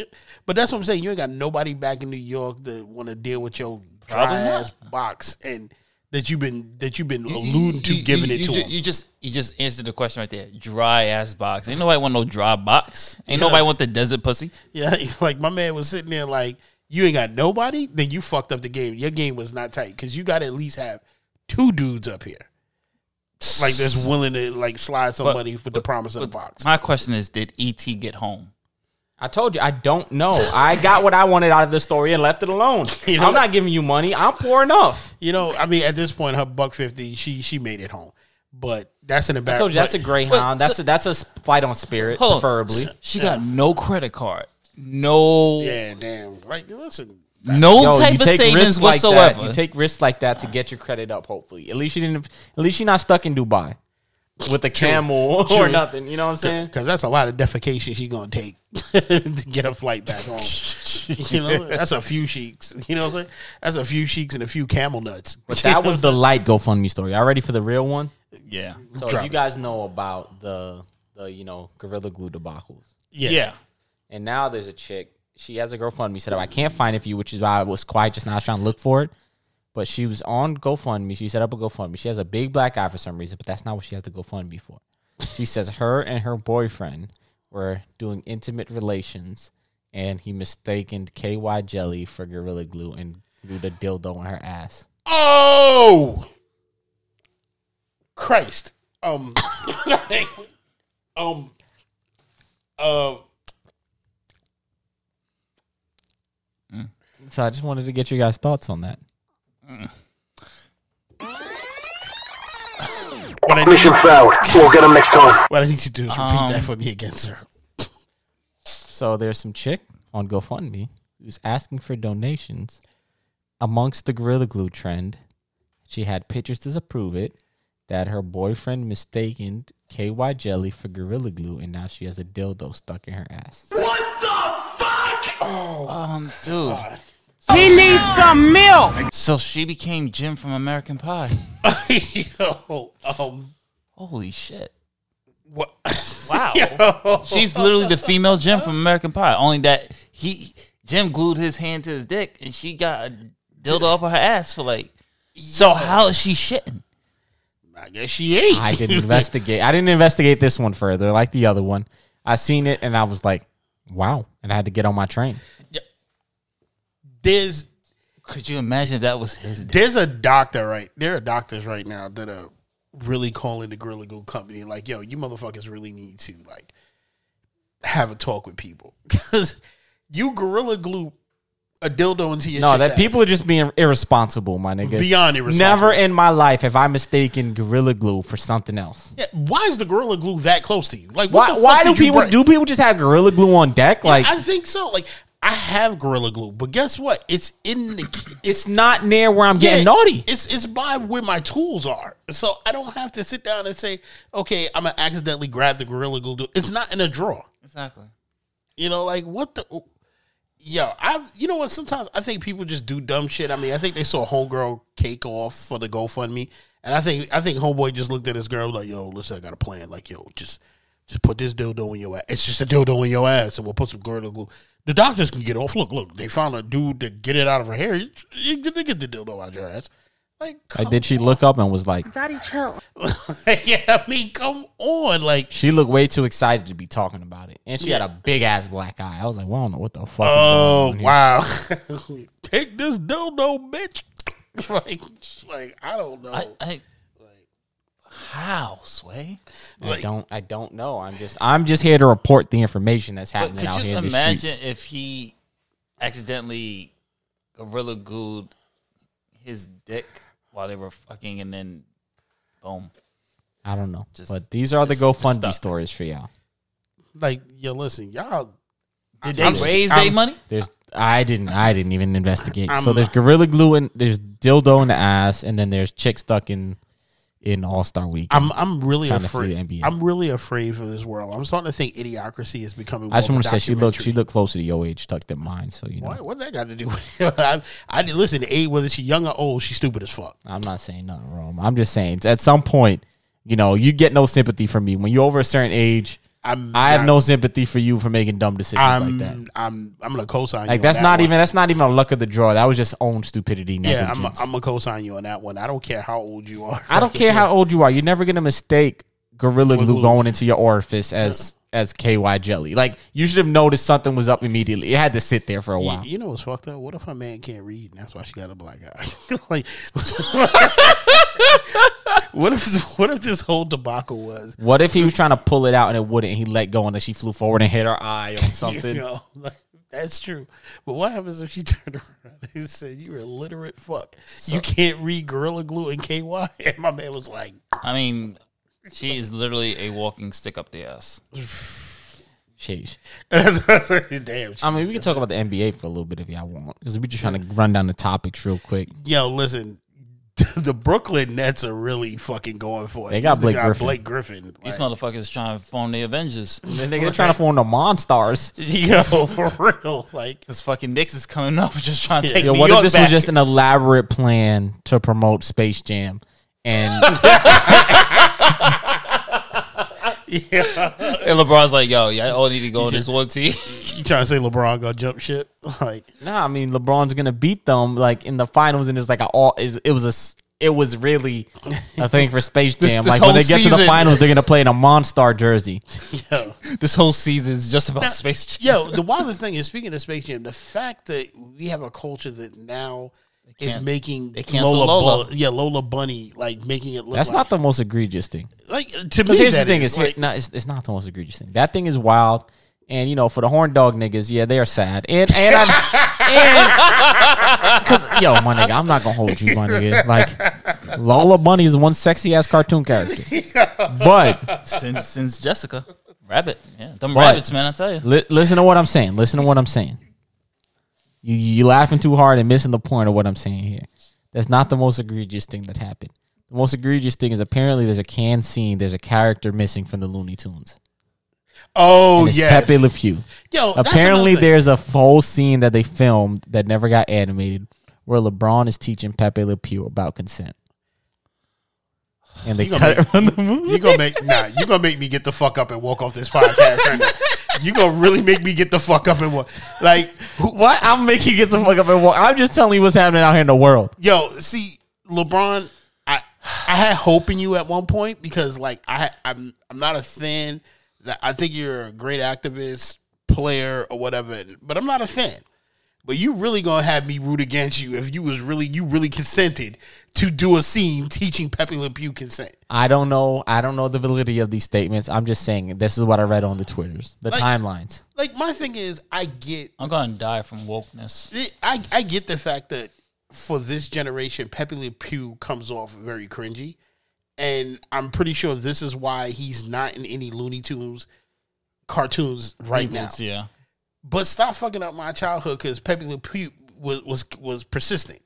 [0.46, 1.02] But that's what I'm saying.
[1.02, 4.38] You ain't got nobody back in New York that want to deal with your dry
[4.38, 5.72] ass box and
[6.12, 8.68] that you've been that you've been alluding to You- giving you, it to ju- him.
[8.70, 10.48] You just you just answered the question right there.
[10.58, 11.68] Dry ass box.
[11.68, 13.16] Ain't nobody want no dry box.
[13.28, 13.46] Ain't Yeah.
[13.46, 14.50] nobody want the desert pussy.
[14.72, 16.56] Yeah, like my man was sitting there like,
[16.88, 18.94] you ain't got nobody, then you fucked up the game.
[18.94, 21.00] Your game was not tight because you got to at least have
[21.46, 22.36] two dudes up here,
[23.60, 26.64] like that's willing to like slide some But- money with the promise of the box.
[26.64, 28.52] My question is, did ET get home?
[29.22, 30.32] I told you I don't know.
[30.54, 32.86] I got what I wanted out of the story and left it alone.
[33.06, 34.14] You know I'm not giving you money.
[34.14, 35.12] I'm poor enough.
[35.20, 38.12] You know, I mean, at this point, her buck fifty, she she made it home,
[38.52, 40.60] but that's an I told you that's a Greyhound.
[40.60, 42.40] Wait, that's so- a, that's a flight on Spirit, Hold on.
[42.40, 42.84] preferably.
[43.00, 46.40] She got no credit card, no yeah, damn.
[46.42, 47.18] Right, listen.
[47.44, 49.08] No Yo, type you of take savings risks like that.
[49.08, 49.46] whatsoever.
[49.48, 51.26] You take risks like that to get your credit up.
[51.26, 52.28] Hopefully, at least you didn't.
[52.56, 53.76] At least you're not stuck in Dubai
[54.50, 55.68] with a camel or True.
[55.68, 56.08] nothing.
[56.08, 56.66] You know what I'm saying?
[56.66, 58.56] Because that's a lot of defecation she's gonna take
[58.92, 60.40] to get a flight back home.
[61.08, 62.74] you know, that's a few sheiks.
[62.88, 63.26] You know what I'm saying?
[63.62, 65.36] That's a few sheiks and a few camel nuts.
[65.46, 67.12] But that was the light GoFundMe story.
[67.12, 68.10] Y'all ready for the real one?
[68.48, 69.32] yeah, So Drop you it.
[69.32, 70.82] guys know about the
[71.16, 72.84] the you know Gorilla Glue debacles.
[73.10, 73.30] yeah.
[73.30, 73.52] yeah.
[74.12, 75.12] And now there's a chick.
[75.40, 76.38] She has a GoFundMe set up.
[76.38, 78.32] I can't find it for you, which is why I was quiet just now.
[78.32, 79.10] I was trying to look for it.
[79.72, 81.16] But she was on GoFundMe.
[81.16, 81.96] She set up a GoFundMe.
[81.96, 84.04] She has a big black eye for some reason, but that's not what she has
[84.04, 84.80] the GoFundMe for.
[85.20, 87.08] She says her and her boyfriend
[87.50, 89.50] were doing intimate relations,
[89.94, 94.88] and he mistaken KY jelly for Gorilla Glue and glued a dildo on her ass.
[95.06, 96.30] Oh,
[98.14, 98.72] Christ.
[99.02, 99.32] Um,
[101.16, 101.50] um,
[102.78, 103.16] uh,
[107.30, 108.98] So I just wanted to get your guys' thoughts on that.
[113.42, 114.34] what I need, Mission failed.
[114.54, 115.46] We'll get him next time.
[115.48, 117.36] what I need to do is repeat Um, that for me again, sir.
[118.66, 119.80] So there's some chick
[120.12, 120.88] on GoFundMe
[121.22, 122.80] who's asking for donations
[123.60, 125.18] amongst the Gorilla Glue trend.
[125.88, 127.32] She had pictures to prove it
[127.88, 132.74] that her boyfriend mistaken KY jelly for Gorilla Glue, and now she has a dildo
[132.74, 133.66] stuck in her ass.
[133.70, 134.28] What the
[134.84, 135.42] fuck?
[135.42, 136.76] Um, dude.
[137.52, 138.94] He needs some milk.
[139.12, 141.30] So she became Jim from American Pie.
[141.88, 143.54] Yo, um,
[143.92, 144.72] Holy shit!
[145.52, 145.72] what?
[146.28, 146.52] Wow.
[147.04, 147.22] Yo.
[147.24, 149.34] She's literally the female Jim from American Pie.
[149.34, 153.14] Only that he Jim glued his hand to his dick, and she got a
[153.60, 154.90] dildo up her ass for like.
[155.34, 156.82] So how is she shitting?
[157.80, 158.60] I guess she ain't.
[158.60, 159.62] I didn't investigate.
[159.62, 161.86] I didn't investigate this one further, like the other one.
[162.24, 163.46] I seen it and I was like,
[163.90, 165.36] "Wow!" And I had to get on my train.
[167.22, 167.66] There's
[168.22, 169.72] Could you imagine if that was his dick?
[169.72, 172.46] there's a doctor right there are doctors right now that are
[173.04, 176.72] really calling the Gorilla Glue company like, yo, you motherfuckers really need to like
[177.82, 179.56] have a talk with people because
[180.10, 181.12] you Gorilla Glue
[181.82, 182.96] a dildo into your No, that ass.
[182.98, 184.98] people are just being irresponsible, my nigga.
[184.98, 185.66] Beyond irresponsible.
[185.88, 189.14] Never in my life have I mistaken Gorilla Glue for something else.
[189.16, 191.08] Yeah, why is the Gorilla Glue that close to you?
[191.08, 191.54] Like, what Why?
[191.54, 192.32] the Why do you people break?
[192.32, 194.04] do people just have Gorilla Glue on deck?
[194.04, 194.90] Yeah, Like I think so.
[194.90, 195.06] Like,
[195.42, 197.24] I have Gorilla Glue, but guess what?
[197.26, 200.22] It's in the it's not near where I'm getting Yeah, naughty.
[200.26, 203.74] It's it's by where my tools are, so I don't have to sit down and
[203.76, 204.00] say,
[204.34, 206.46] okay, I'm gonna accidentally grab the Gorilla Glue.
[206.54, 207.44] It's not in a drawer.
[207.64, 208.04] Exactly.
[208.76, 209.64] You know, like what the.
[210.62, 211.70] Yo, I you know what?
[211.70, 213.50] Sometimes I think people just do dumb shit.
[213.50, 216.50] I mean, I think they saw homegirl cake off for the GoFundMe,
[216.84, 219.40] and I think I think homeboy just looked at his girl like, "Yo, listen, I
[219.40, 219.88] got a plan.
[219.88, 220.62] Like, yo, just
[221.06, 222.24] just put this dildo in your ass.
[222.28, 224.48] It's just a dildo in your ass, and we'll put some gorilla glue."
[224.86, 225.76] The doctors can get off.
[225.76, 227.94] Look, look, they found a dude to get it out of her hair.
[227.96, 229.88] You, you, they get the dildo out your ass.
[230.40, 232.82] Like, Like, did she look up and was like, Daddy, chill.
[233.46, 235.20] yeah, I mean, come on.
[235.20, 238.08] Like, she looked way too excited to be talking about it, and she had a
[238.08, 239.18] big ass black eye.
[239.20, 240.26] I was like, well, I don't know what the fuck.
[240.30, 241.40] oh, is going on
[242.08, 242.18] here.
[242.18, 242.26] wow.
[242.42, 244.02] Take this dildo, bitch.
[244.70, 245.02] like,
[245.46, 246.32] like, I don't know.
[246.32, 246.80] I, I,
[248.10, 249.38] how sway?
[249.80, 250.26] I don't.
[250.30, 250.98] I don't know.
[250.98, 251.38] I'm just.
[251.40, 254.64] I'm just here to report the information that's happening out here in the imagine streets.
[254.64, 255.34] if he
[256.00, 256.92] accidentally
[257.56, 258.48] gorilla glued
[259.44, 260.06] his dick
[260.50, 261.84] while they were fucking, and then
[262.62, 262.90] boom?
[263.64, 264.06] I don't know.
[264.14, 266.30] Just- but these are the just- just GoFundMe stories for y'all.
[267.14, 268.50] like, yo, listen, y'all.
[269.22, 270.34] Did they I'm- raise I'm- their money?
[270.48, 270.68] There's.
[270.92, 271.50] I didn't.
[271.50, 272.68] I didn't even investigate.
[272.68, 276.18] so I'm- there's gorilla glue and there's dildo in the ass, and then there's chick
[276.18, 276.76] stuck in
[277.42, 278.28] in All Star Week.
[278.30, 279.82] I'm I'm really Trying to flee afraid.
[279.82, 281.34] I'm really afraid for this world.
[281.34, 283.12] I'm starting to think idiocracy is becoming.
[283.12, 284.02] I just want to say she looked.
[284.02, 285.70] She looked closer to your age, tucked in mine.
[285.70, 286.08] So you know.
[286.08, 287.34] What, what that got to do with it?
[287.38, 288.44] I, I did listen.
[288.48, 290.36] A whether she's young or old, she's stupid as fuck.
[290.44, 291.58] I'm not saying nothing wrong.
[291.60, 293.04] I'm just saying at some point,
[293.44, 296.20] you know, you get no sympathy from me when you're over a certain age.
[296.42, 296.74] I'm.
[296.74, 299.18] I have not- no sympathy for you for making dumb decisions I'm.
[299.18, 299.50] like that.
[299.54, 299.96] I'm.
[300.00, 300.62] I'm gonna co-sign.
[300.64, 301.26] you Like that's that not one.
[301.26, 302.54] even that's not even a luck of the draw.
[302.54, 303.74] That was just own stupidity.
[303.82, 304.22] Yeah, I'm.
[304.22, 304.40] Negligence.
[304.40, 305.58] I'm gonna co-sign you on that one.
[305.58, 306.82] I don't care how old you are.
[306.88, 307.90] I don't care how old you are.
[307.90, 309.04] You're never gonna mistake
[309.36, 310.00] gorilla glue.
[310.02, 312.74] going into your orifice as as KY jelly.
[312.74, 314.92] Like you should have noticed something was up immediately.
[314.94, 316.04] It had to sit there for a while.
[316.04, 316.76] you know what's fucked up?
[316.76, 319.36] What if a man can't read and that's why she got a black eye?
[319.50, 319.66] like,
[322.32, 324.54] what if what if this whole debacle was?
[324.58, 326.30] What if he was trying to pull it out and it wouldn't?
[326.30, 328.96] And he let go and then she flew forward and hit her eye on something.
[328.96, 329.54] You know, like,
[329.90, 330.46] that's true.
[330.84, 334.16] But what happens if she turned around and said, "You're a illiterate fuck.
[334.46, 336.46] you can't read Gorilla Glue and KY"?
[336.64, 338.38] And my man was like, I mean,
[338.92, 341.20] she is literally a walking stick up the ass.
[342.58, 342.98] Sheesh.
[343.30, 346.46] "Damn." I mean, we can talk about the NBA for a little bit if y'all
[346.46, 348.88] want, because we're just trying to run down the topics real quick.
[349.04, 349.78] Yo, listen.
[350.56, 353.12] The Brooklyn Nets are really fucking going for it.
[353.12, 353.86] They got This Blake guy, Griffin.
[353.86, 354.56] Blake Griffin.
[354.64, 356.60] These motherfuckers trying to form the Avengers.
[356.64, 358.52] They're trying to form the Monstars.
[358.56, 360.08] yo, for real.
[360.14, 362.78] Like, This fucking Knicks is coming up, just trying to take Yo, New what York
[362.78, 363.02] if this back.
[363.02, 366.20] was just an elaborate plan to promote Space Jam?
[366.64, 367.04] And
[370.26, 370.62] yeah.
[371.26, 373.52] And LeBron's like, yo, y'all all need to go on this one team.
[374.00, 375.50] You trying to say LeBron gonna jump ship?
[375.80, 379.20] Like, nah, I mean LeBron's gonna beat them like in the finals, and it's like
[379.20, 379.54] a all.
[379.58, 380.12] is- It was a
[380.64, 381.48] It was really
[381.98, 382.80] a thing for Space Jam.
[382.88, 385.36] This- this like when they get to the finals, they're gonna play in a Monstar
[385.36, 385.82] jersey.
[386.30, 388.66] yo, this whole season is just about Space Jam.
[388.74, 388.90] yo.
[388.90, 392.30] The wildest thing is speaking of Space Jam, the fact that we have a culture
[392.30, 393.10] that now
[393.58, 395.24] is can't- making they cancel Lola, Lola.
[395.26, 397.14] Bu- yeah, Lola Bunny, like making it look.
[397.16, 398.48] That's like, not the most egregious thing.
[398.68, 399.08] like to me.
[399.24, 401.52] Because here's the thing: is, is like, no, it's, it's not the most egregious thing.
[401.52, 402.50] That thing is wild,
[402.88, 405.06] and you know, for the horn dog niggas, yeah, they are sad.
[405.08, 405.68] And and I'm
[406.32, 410.06] and because yo, my nigga, I'm not gonna hold you, my nigga.
[410.06, 413.22] Like Lola Bunny is one sexy ass cartoon character,
[413.98, 415.84] but Since since Jessica.
[416.28, 416.58] Rabbit.
[416.78, 416.92] Yeah.
[417.00, 418.00] Them But- rabbits, man, I tell you.
[418.04, 419.16] li- listen to what I'm saying.
[419.16, 419.98] Listen to what I'm saying.
[421.22, 423.84] You you laughing too hard and missing the point of what I'm saying here.
[424.32, 426.12] That's not the most egregious thing that happened.
[426.50, 428.78] The most egregious thing is apparently there's a can scene.
[428.78, 430.80] There's a character missing from the Looney Tunes.
[431.76, 433.18] oh yeah, Pepe Le Pew.
[433.52, 433.72] yo.
[433.76, 437.66] Apparently, there's a whole scene that they filmed that never got animated
[438.04, 440.54] where LeBron is teaching Pepe Le Pew about consent.
[442.46, 443.70] And they cut it make- from the movie.
[443.72, 444.46] You gonna make nah?
[444.46, 446.78] You gonna make me get the fuck up and walk off this podcast?
[446.88, 447.06] right now.
[447.62, 449.48] you gonna really make me get the fuck up and walk?
[449.80, 450.78] Like, who, What?
[450.82, 452.16] I'm making you get the fuck up and walk.
[452.18, 453.94] I'm just telling you what's happening out here in the world.
[453.98, 454.78] yo, see,
[455.10, 455.68] LeBron,
[456.06, 456.20] I
[456.68, 460.02] I had hope in you at one point because like I I'm I'm not a
[460.02, 460.60] fan.
[461.02, 465.40] That I think you're a great activist, player, or whatever, but I'm not a fan.
[466.04, 469.08] But you really gonna have me root against you if you was really you really
[469.08, 469.78] consented
[470.14, 472.54] to do a scene teaching Pepe Le Pew consent.
[472.68, 473.42] I don't know.
[473.46, 475.08] I don't know the validity of these statements.
[475.08, 478.02] I'm just saying this is what I read on the Twitters, the Like- timelines.
[478.16, 481.32] Like my thing is, I get I'm gonna die from wokeness.
[481.34, 482.90] it, I I get the fact that
[483.32, 486.76] for this generation, Pepe Le Pew comes off very cringy,
[487.38, 491.06] and I'm pretty sure this is why he's not in any Looney Tunes
[491.86, 493.08] cartoons right now.
[493.18, 493.46] Yeah.
[494.02, 498.20] But stop fucking up my childhood because Pepe Le Pew was was was persistent.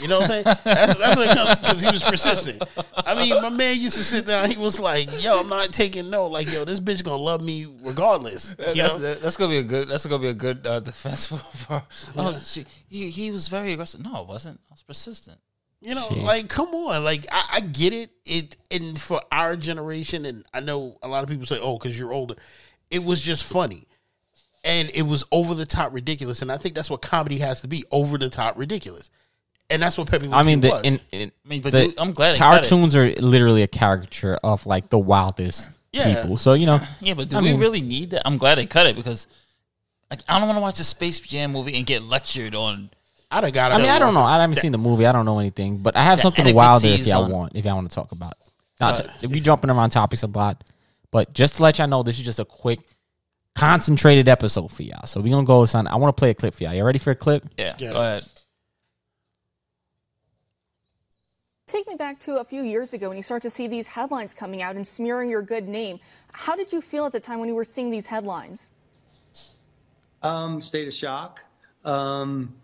[0.00, 0.56] You know what I'm saying?
[0.64, 2.62] That's that's because he was persistent.
[2.96, 4.50] I mean, my man used to sit down.
[4.50, 6.26] He was like, "Yo, I'm not taking no.
[6.28, 9.14] Like, yo, this bitch gonna love me regardless." You That's, know?
[9.14, 9.88] that's gonna be a good.
[9.88, 11.36] That's gonna be a good uh, defense for.
[11.38, 11.82] for
[12.16, 14.02] oh, she, he he was very aggressive.
[14.02, 14.60] No, it wasn't.
[14.70, 15.38] I was persistent.
[15.80, 16.18] You know, Shit.
[16.18, 18.10] like come on, like I, I get it.
[18.24, 21.98] It and for our generation, and I know a lot of people say, "Oh, because
[21.98, 22.36] you're older."
[22.90, 23.88] It was just funny.
[24.64, 26.40] and it was over the top ridiculous.
[26.42, 29.10] And I think that's what comedy has to be over the top ridiculous.
[29.72, 30.82] And that's what Pepe Le I mean, Pew the, was.
[30.84, 32.68] in, in, I mean, but the dude, I'm glad they cut it.
[32.68, 36.20] cartoons are literally a caricature of like the wildest Yeah.
[36.22, 36.36] people.
[36.36, 38.22] So you know, Yeah, but do I we mean- really need that?
[38.26, 39.26] I'm glad they cut it because
[40.10, 42.90] like, I don't want to watch a Space Jam movie and get lectured on.
[43.30, 43.72] I'd have got.
[43.72, 44.22] I mean, I don't know.
[44.22, 45.06] I haven't seen the movie.
[45.06, 47.52] I don't know anything, but I have something wilder if inequities y'all on- want.
[47.56, 48.34] If y'all want to talk about,
[48.78, 50.62] not uh, to, we jumping around topics a lot,
[51.10, 52.80] but just to let y'all know, this is just a quick,
[53.54, 55.06] concentrated episode for y'all.
[55.06, 55.64] So we gonna go.
[55.64, 56.74] Son, I want to play a clip for y'all.
[56.74, 57.46] You ready for a clip?
[57.56, 57.92] Yeah, Yeah.
[57.92, 58.24] go ahead.
[61.72, 64.34] Take me back to a few years ago when you start to see these headlines
[64.34, 66.00] coming out and smearing your good name.
[66.30, 68.70] How did you feel at the time when you were seeing these headlines?
[70.22, 71.42] Um, state of shock.
[71.82, 72.54] Um,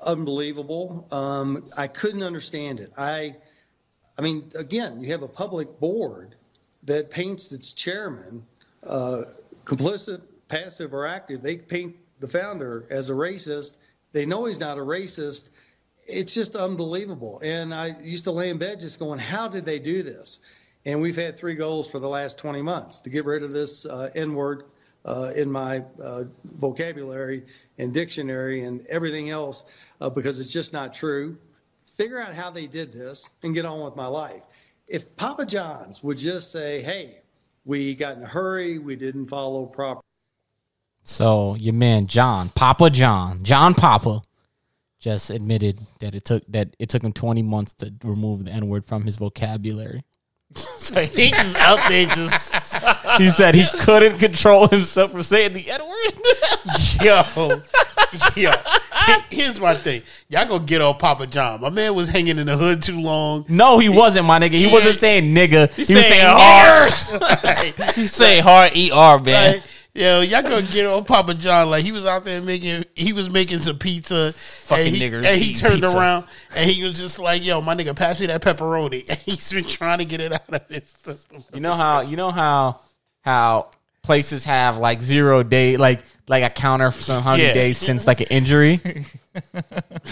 [0.00, 1.08] unbelievable.
[1.10, 2.92] Um, I couldn't understand it.
[2.96, 3.34] I,
[4.16, 6.36] I mean, again, you have a public board
[6.84, 8.46] that paints its chairman
[8.84, 9.22] uh,
[9.64, 11.42] complicit, passive, or active.
[11.42, 13.76] They paint the founder as a racist.
[14.12, 15.50] They know he's not a racist.
[16.08, 17.40] It's just unbelievable.
[17.44, 20.40] And I used to lay in bed just going, how did they do this?
[20.86, 23.84] And we've had three goals for the last 20 months to get rid of this
[23.84, 24.64] uh, N word
[25.04, 27.44] uh, in my uh, vocabulary
[27.76, 29.64] and dictionary and everything else
[30.00, 31.36] uh, because it's just not true.
[31.96, 34.42] Figure out how they did this and get on with my life.
[34.86, 37.18] If Papa John's would just say, hey,
[37.64, 40.00] we got in a hurry, we didn't follow proper
[41.04, 44.22] So your man John Papa John John Papa
[44.98, 48.68] just admitted that it took that it took him 20 months to remove the N
[48.68, 50.04] word from his vocabulary.
[50.78, 52.74] So he just out there just
[53.18, 56.12] He said he couldn't control himself from saying the N word.
[57.02, 57.60] yo,
[58.34, 58.52] yo.
[59.30, 60.02] Here's my thing.
[60.28, 61.60] Y'all gonna get on Papa John.
[61.60, 63.44] My man was hanging in the hood too long.
[63.48, 64.52] No, he wasn't, my nigga.
[64.52, 65.70] He wasn't saying nigga.
[65.72, 66.90] He, was saying saying hard.
[66.90, 67.92] niggers.
[67.94, 69.54] he say hard er man.
[69.54, 69.62] Like,
[69.94, 73.30] yo, y'all gonna get on Papa John like he was out there making he was
[73.30, 74.32] making some pizza.
[74.32, 75.98] Fucking and he, niggers And he turned pizza.
[75.98, 76.24] around
[76.56, 79.64] and he was just like, "Yo, my nigga, pass me that pepperoni." And he's been
[79.64, 81.42] trying to get it out of his system.
[81.52, 82.80] You know how you know how
[83.22, 83.70] how
[84.02, 87.54] places have like zero day like like a counter for some how many Yeah.
[87.54, 88.76] days since like an injury.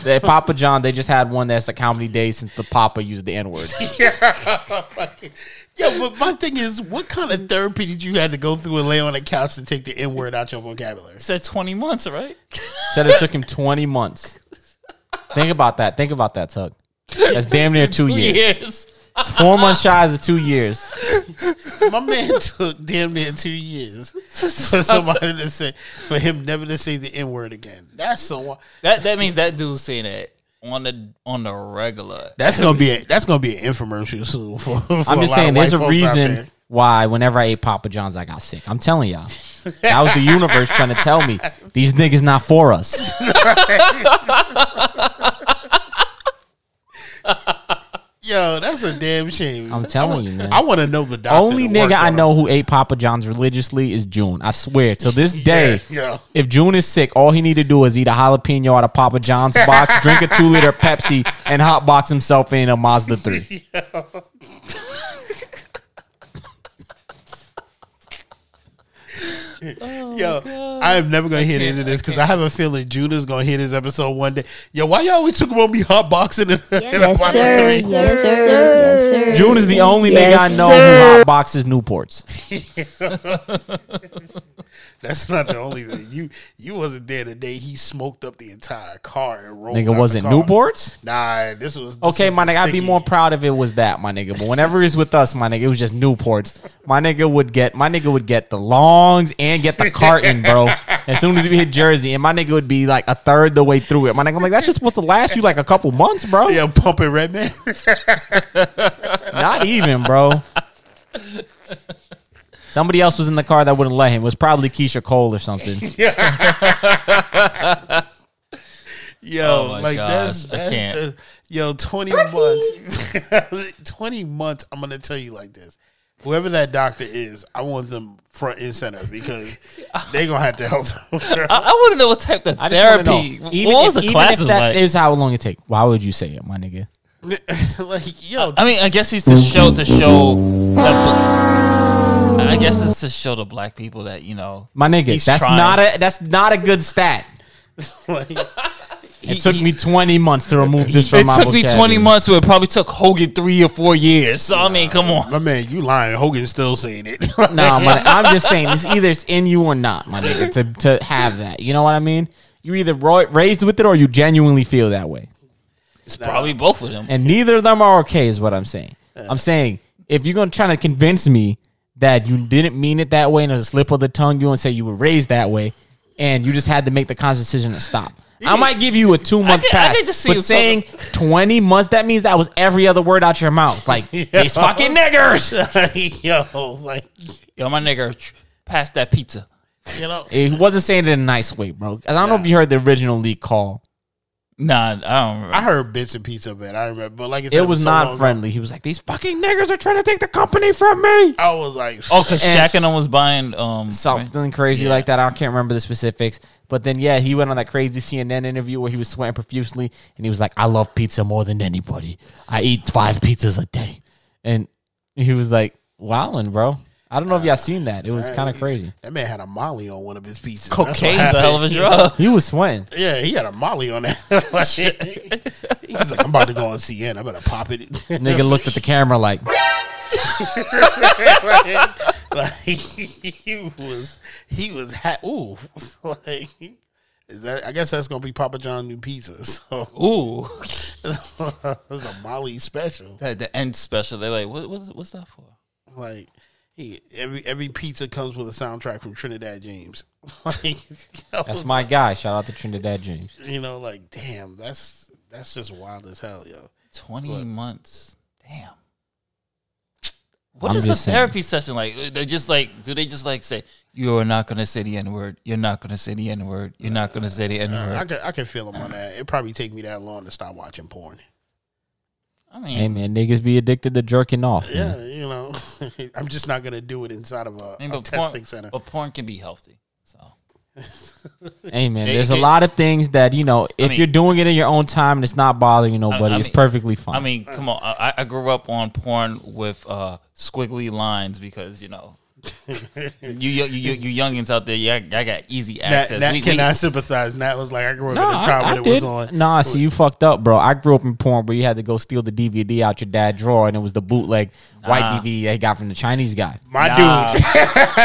[0.05, 3.03] the Papa John they just had one that's like how many days since the Papa
[3.03, 3.73] used the N word.
[3.99, 4.13] Yeah.
[5.79, 8.79] Yo, but my thing is, what kind of therapy did you have to go through
[8.79, 11.19] and lay on a couch to take the N word out your vocabulary?
[11.21, 12.35] Said 20 months, right?
[12.95, 14.39] Said it took him twenty months.
[15.35, 15.99] Think about that.
[15.99, 16.73] Think about that, Tuck.
[17.33, 18.35] That's damn near two years.
[18.37, 18.87] Years.
[19.19, 20.85] It's four months shy of two years.
[21.91, 24.49] My man took damn near two years for
[24.83, 25.73] somebody to say,
[26.07, 27.89] for him never to say the N word again.
[27.95, 28.59] That's so.
[28.83, 30.31] That that means that dude's saying that
[30.63, 32.31] on the on the regular.
[32.37, 34.59] That's gonna be a, that's gonna be an infomercial soon.
[34.59, 36.47] For, for I'm just saying, there's a reason there.
[36.69, 38.69] why whenever I ate Papa John's, I got sick.
[38.69, 39.27] I'm telling y'all.
[39.83, 41.41] That was the universe trying to tell me
[41.73, 42.97] these niggas not for us.
[48.27, 49.73] Yo, that's a damn shame.
[49.73, 50.53] I'm telling you, man.
[50.53, 51.39] I want to know the doctor.
[51.39, 54.43] Only nigga I know who ate Papa John's religiously is June.
[54.43, 54.97] I swear.
[54.97, 56.19] To this day, yeah.
[56.35, 58.93] if June is sick, all he need to do is eat a jalapeno out of
[58.93, 63.65] Papa John's box, drink a two liter Pepsi, and hotbox himself in a Mazda three.
[69.81, 72.51] Oh Yo, I am never gonna hear the end of this because I have a
[72.51, 74.45] feeling June is gonna hear this episode one day.
[74.73, 77.57] Yo, why y'all always talking about me hot boxing and, and Yes, watching sir.
[77.81, 77.91] three?
[77.91, 78.47] Yes, sir.
[78.47, 79.35] Yes, sir.
[79.35, 81.19] June is the only Yes, nigga I know sir.
[81.19, 82.25] who hotboxes Newports.
[85.07, 86.07] That's not the only thing.
[86.11, 89.77] You you wasn't there the day he smoked up the entire car and rolled.
[89.77, 90.25] Nigga, was it.
[90.25, 91.03] Newports?
[91.05, 93.75] Nah, this was this Okay, was my nigga, I'd be more proud if it was
[93.75, 94.39] that, my nigga.
[94.39, 96.59] But whenever he's with us, my nigga, it was just Newports.
[96.87, 100.69] My nigga would get my nigga would get the longs and get the carton, bro.
[101.07, 103.63] As soon as we hit Jersey, and my nigga would be like a third the
[103.63, 104.17] way through it.
[104.17, 106.49] My nigga, I'm like, that's just supposed to last you like a couple months, bro.
[106.49, 107.51] Yeah, pumping red man.
[109.33, 110.43] Not even, bro.
[112.77, 114.21] Somebody else was in the car that wouldn't let him.
[114.21, 115.77] It was probably Keyshia Cole or something.
[119.23, 120.95] Yo, Oh like gosh, that's I that's can't.
[120.95, 121.17] the
[121.49, 123.81] yo twenty months.
[123.85, 124.67] twenty months.
[124.71, 125.79] I'm gonna tell you like this.
[126.21, 129.59] Whoever that doctor is, I want them front and center because
[130.13, 130.85] they gonna have to help.
[131.13, 133.41] I, I want to know what type of I therapy.
[133.53, 134.77] Even what if, was the even classes if that like?
[134.77, 136.89] is how long it take, why would you say it, my nigga?
[137.79, 140.35] like yo, I mean, I guess he's to show to show
[140.75, 141.56] that.
[142.49, 144.69] I guess it's to show the black people that you know.
[144.75, 145.57] My nigga, He's that's trying.
[145.57, 147.25] not a that's not a good stat.
[148.09, 148.31] like
[149.23, 151.95] It took me 20 months to remove this from It my took me vocabulary.
[151.95, 154.41] 20 months, but it probably took Hogan three or four years.
[154.41, 155.31] So I mean, come on.
[155.31, 156.17] My man, you lying.
[156.17, 157.21] Hogan's still saying it.
[157.39, 160.53] No, my, I'm just saying it's either it's in you or not, my nigga.
[160.53, 162.29] To to have that, you know what I mean?
[162.63, 165.29] You're either ro- raised with it or you genuinely feel that way,
[166.05, 167.07] It's probably both of them.
[167.09, 168.29] and neither of them are okay.
[168.29, 168.95] Is what I'm saying.
[169.17, 171.59] I'm saying if you're gonna try to convince me
[171.99, 174.41] that you didn't mean it that way and it was a slip of the tongue,
[174.41, 175.73] you want to say you were raised that way,
[176.19, 178.13] and you just had to make the conscious decision to stop.
[178.45, 180.43] I might give you a two month could- I pass, could just see but you
[180.43, 180.83] saying
[181.13, 183.87] twenty months that means that was every other word out your mouth.
[183.89, 186.23] Like these fucking niggers.
[186.23, 187.07] Yo, like
[187.57, 188.35] Yo, my nigga, tr-
[188.67, 189.49] pass that pizza.
[189.97, 191.99] you know, He wasn't saying it in a nice way, bro.
[192.07, 193.83] I don't know if you heard the original leak call.
[194.59, 195.55] Nah, I don't remember.
[195.55, 196.75] I heard bits and pieces of it.
[196.75, 198.49] I remember, but like I said, It was so long not ago, friendly.
[198.51, 201.53] He was like, "These fucking niggers are trying to take the company from me." I
[201.55, 205.19] was like, oh, because And- Shaq and them was buying um Something crazy like that.
[205.19, 208.81] I can't remember the specifics, but then yeah, he went on that crazy CNN interview
[208.81, 212.19] where he was sweating profusely, and he was like, "I love pizza more than anybody.
[212.49, 214.01] I eat five pizzas a day,"
[214.43, 214.69] and
[215.17, 218.05] he was like, "Wowing, bro." I don't know if y'all seen that.
[218.05, 218.93] It was kind of crazy.
[219.03, 220.65] that man had a Molly on one of his pizzas.
[220.65, 222.17] That's what cocaine's a hell of a drug.
[222.17, 222.89] He was sweating.
[222.97, 224.67] Yeah, he had a Molly on that.
[224.69, 225.53] Shit.
[225.87, 227.17] He was like, I'm about to go on CN.
[227.17, 227.81] I better pop it.
[227.91, 229.41] Nigga looked at the camera like,
[232.35, 234.93] like he was, he was.
[234.95, 235.57] Ha- Ooh,
[236.27, 236.49] like
[237.29, 237.67] is that?
[237.67, 239.45] I guess that's gonna be Papa John new pizza.
[239.45, 243.17] So Ooh, it was a Molly special.
[243.21, 244.19] the, the end special.
[244.19, 245.45] They're like, what, what's, what's that for?
[245.97, 246.29] Like
[246.77, 250.05] he, every every pizza comes with a soundtrack from Trinidad James.
[250.45, 250.77] like
[251.33, 253.41] I "That's was my guy." Shout out to Trinidad James.
[253.43, 256.71] you know, like damn, that's that's just wild as hell, yo.
[256.95, 258.17] 20 months.
[258.47, 258.71] Damn.
[260.59, 261.15] What I'm is the just saying.
[261.15, 261.95] therapy session like?
[261.97, 263.63] Uh, they just like, do they just like say,
[263.93, 265.39] you're not going to say the N word.
[265.45, 266.75] You're not going to say the N word.
[266.79, 268.09] You're not going to say the n word.
[268.09, 269.19] can I can feel them on that.
[269.19, 271.21] It probably take me that long to stop watching porn.
[272.53, 274.73] I mean, Hey man, niggas be addicted to jerking off.
[274.73, 274.99] man.
[274.99, 275.55] Yeah, you know,
[276.15, 278.71] I'm just not gonna do it inside of a, I mean, a testing porn, center.
[278.71, 279.79] but porn can be healthy.
[280.05, 280.19] So
[281.65, 283.69] Hey man, there's a lot of things that you know.
[283.77, 286.39] If mean- you're doing it in your own time and it's not bothering nobody, I
[286.39, 287.17] it's perfectly fine.
[287.17, 287.81] I mean, come on.
[287.83, 292.17] I, I grew up on porn with uh, squiggly lines because you know,
[292.69, 296.21] you you you, you youngins out there, yeah, I got easy access.
[296.21, 297.37] Nat We- we- cannot sympathize.
[297.37, 298.95] Nat was like, I grew up no, at a time I, I when it did.
[298.95, 299.39] was on.
[299.39, 300.57] Nah, see, you fucked up, bro.
[300.57, 303.11] I grew up in porn where you had to go steal the DVD out your
[303.11, 304.51] dad's drawer, and it was the bootleg
[304.85, 306.59] white DVD they got from the Chinese guy.
[306.69, 307.33] My Nah.
[307.33, 307.43] dude,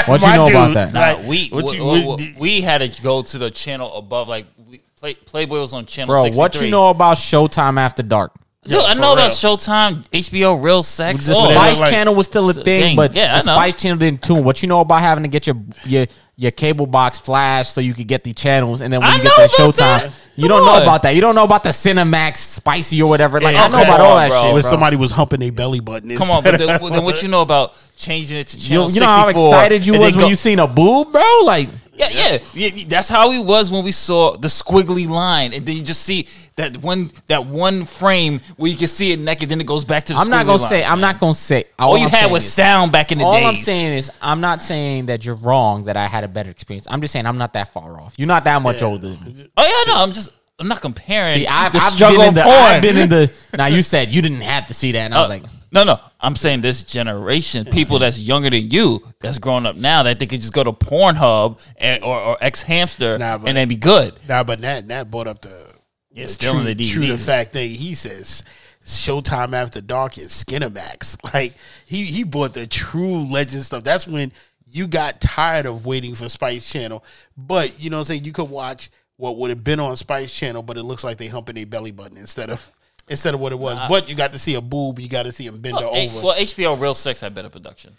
[0.08, 0.94] What you My know about that?
[0.94, 3.94] Nah, Like, we, what we, you- we, what- we had to go to the channel
[3.96, 6.14] above, like we, Play, Playboy was on channel.
[6.14, 6.40] Bro, 63.
[6.40, 8.36] what you know about Showtime After Dark?
[8.64, 9.32] Dude, I for know about.
[9.32, 11.26] Showtime, HBO, Real Sex.
[11.26, 11.50] The all.
[11.50, 12.96] Spice like- Channel was still a thing, thing.
[12.96, 13.42] but Yeah, the.
[13.42, 14.44] Spice Channel didn't tune.
[14.44, 16.06] What you know about having to get your your
[16.38, 19.24] your cable box flashed so you could get the channels, and then when I you
[19.24, 20.12] get that Showtime, that.
[20.36, 21.16] you don't know about that.
[21.16, 23.40] You don't know about the Cinemax Spicy or whatever.
[23.42, 24.44] Like Yeah, I know come about all that bro.
[24.44, 26.16] shit, when somebody was humping their belly button.
[26.18, 29.00] Come on, but then, then what you know about changing it to You, channel you
[29.02, 31.42] know how excited you and was when go- you seen a boob, bro?
[31.46, 31.70] Like
[32.02, 32.86] Yeah, yeah, yeah.
[32.88, 36.28] That's how he was when we saw the squiggly line, and then you just see
[36.56, 39.50] that one that one frame where you can see it naked.
[39.50, 40.14] Then it goes back to.
[40.14, 40.70] the I'm not gonna line.
[40.70, 40.84] say.
[40.84, 41.66] I'm not gonna say.
[41.78, 43.46] All you I'm had was is- sound back in the All days.
[43.46, 45.86] I'm saying is, I'm not saying that you're wrong.
[45.86, 46.88] That I had a better experience.
[46.90, 48.16] I'm just saying I'm not that far off.
[48.18, 49.48] You're not that much older than me.
[49.56, 50.32] Oh yeah, no, I'm just.
[50.60, 51.34] I'm not comparing.
[51.40, 52.44] See, I've, I've been in the.
[52.44, 53.34] I've been in the.
[53.58, 55.84] Now you said you didn't have to see that, and I was Uh, like, no,
[55.84, 56.00] no.
[56.20, 60.26] I'm saying this generation, people that's younger than you, that's growing up now, that they
[60.28, 63.76] could just go to Pornhub and, or, or X Hamster Nah, but- and then be
[63.78, 64.20] good.
[64.28, 65.74] Nah, but Nat Nat brought up the,
[66.12, 67.72] Yeah, the still true, in the true to fact thing.
[67.72, 68.44] He says
[68.86, 71.18] Showtime After Dark is Skinamax.
[71.34, 71.54] Like
[71.86, 73.84] he he brought the true legend stuff.
[73.84, 74.32] That's when
[74.68, 77.04] you got tired of waiting for Spice Channel,
[77.38, 78.24] but you know what I'm saying.
[78.26, 81.28] You could watch what would have been on Spice Channel, but it looks like they
[81.28, 82.70] humping a belly button instead of
[83.12, 83.78] instead of what it was.
[83.88, 84.98] but you got to see a boob.
[85.00, 86.26] You got to see him bend her Well, H- over.
[86.26, 87.96] well, HBO Real Sex had better production.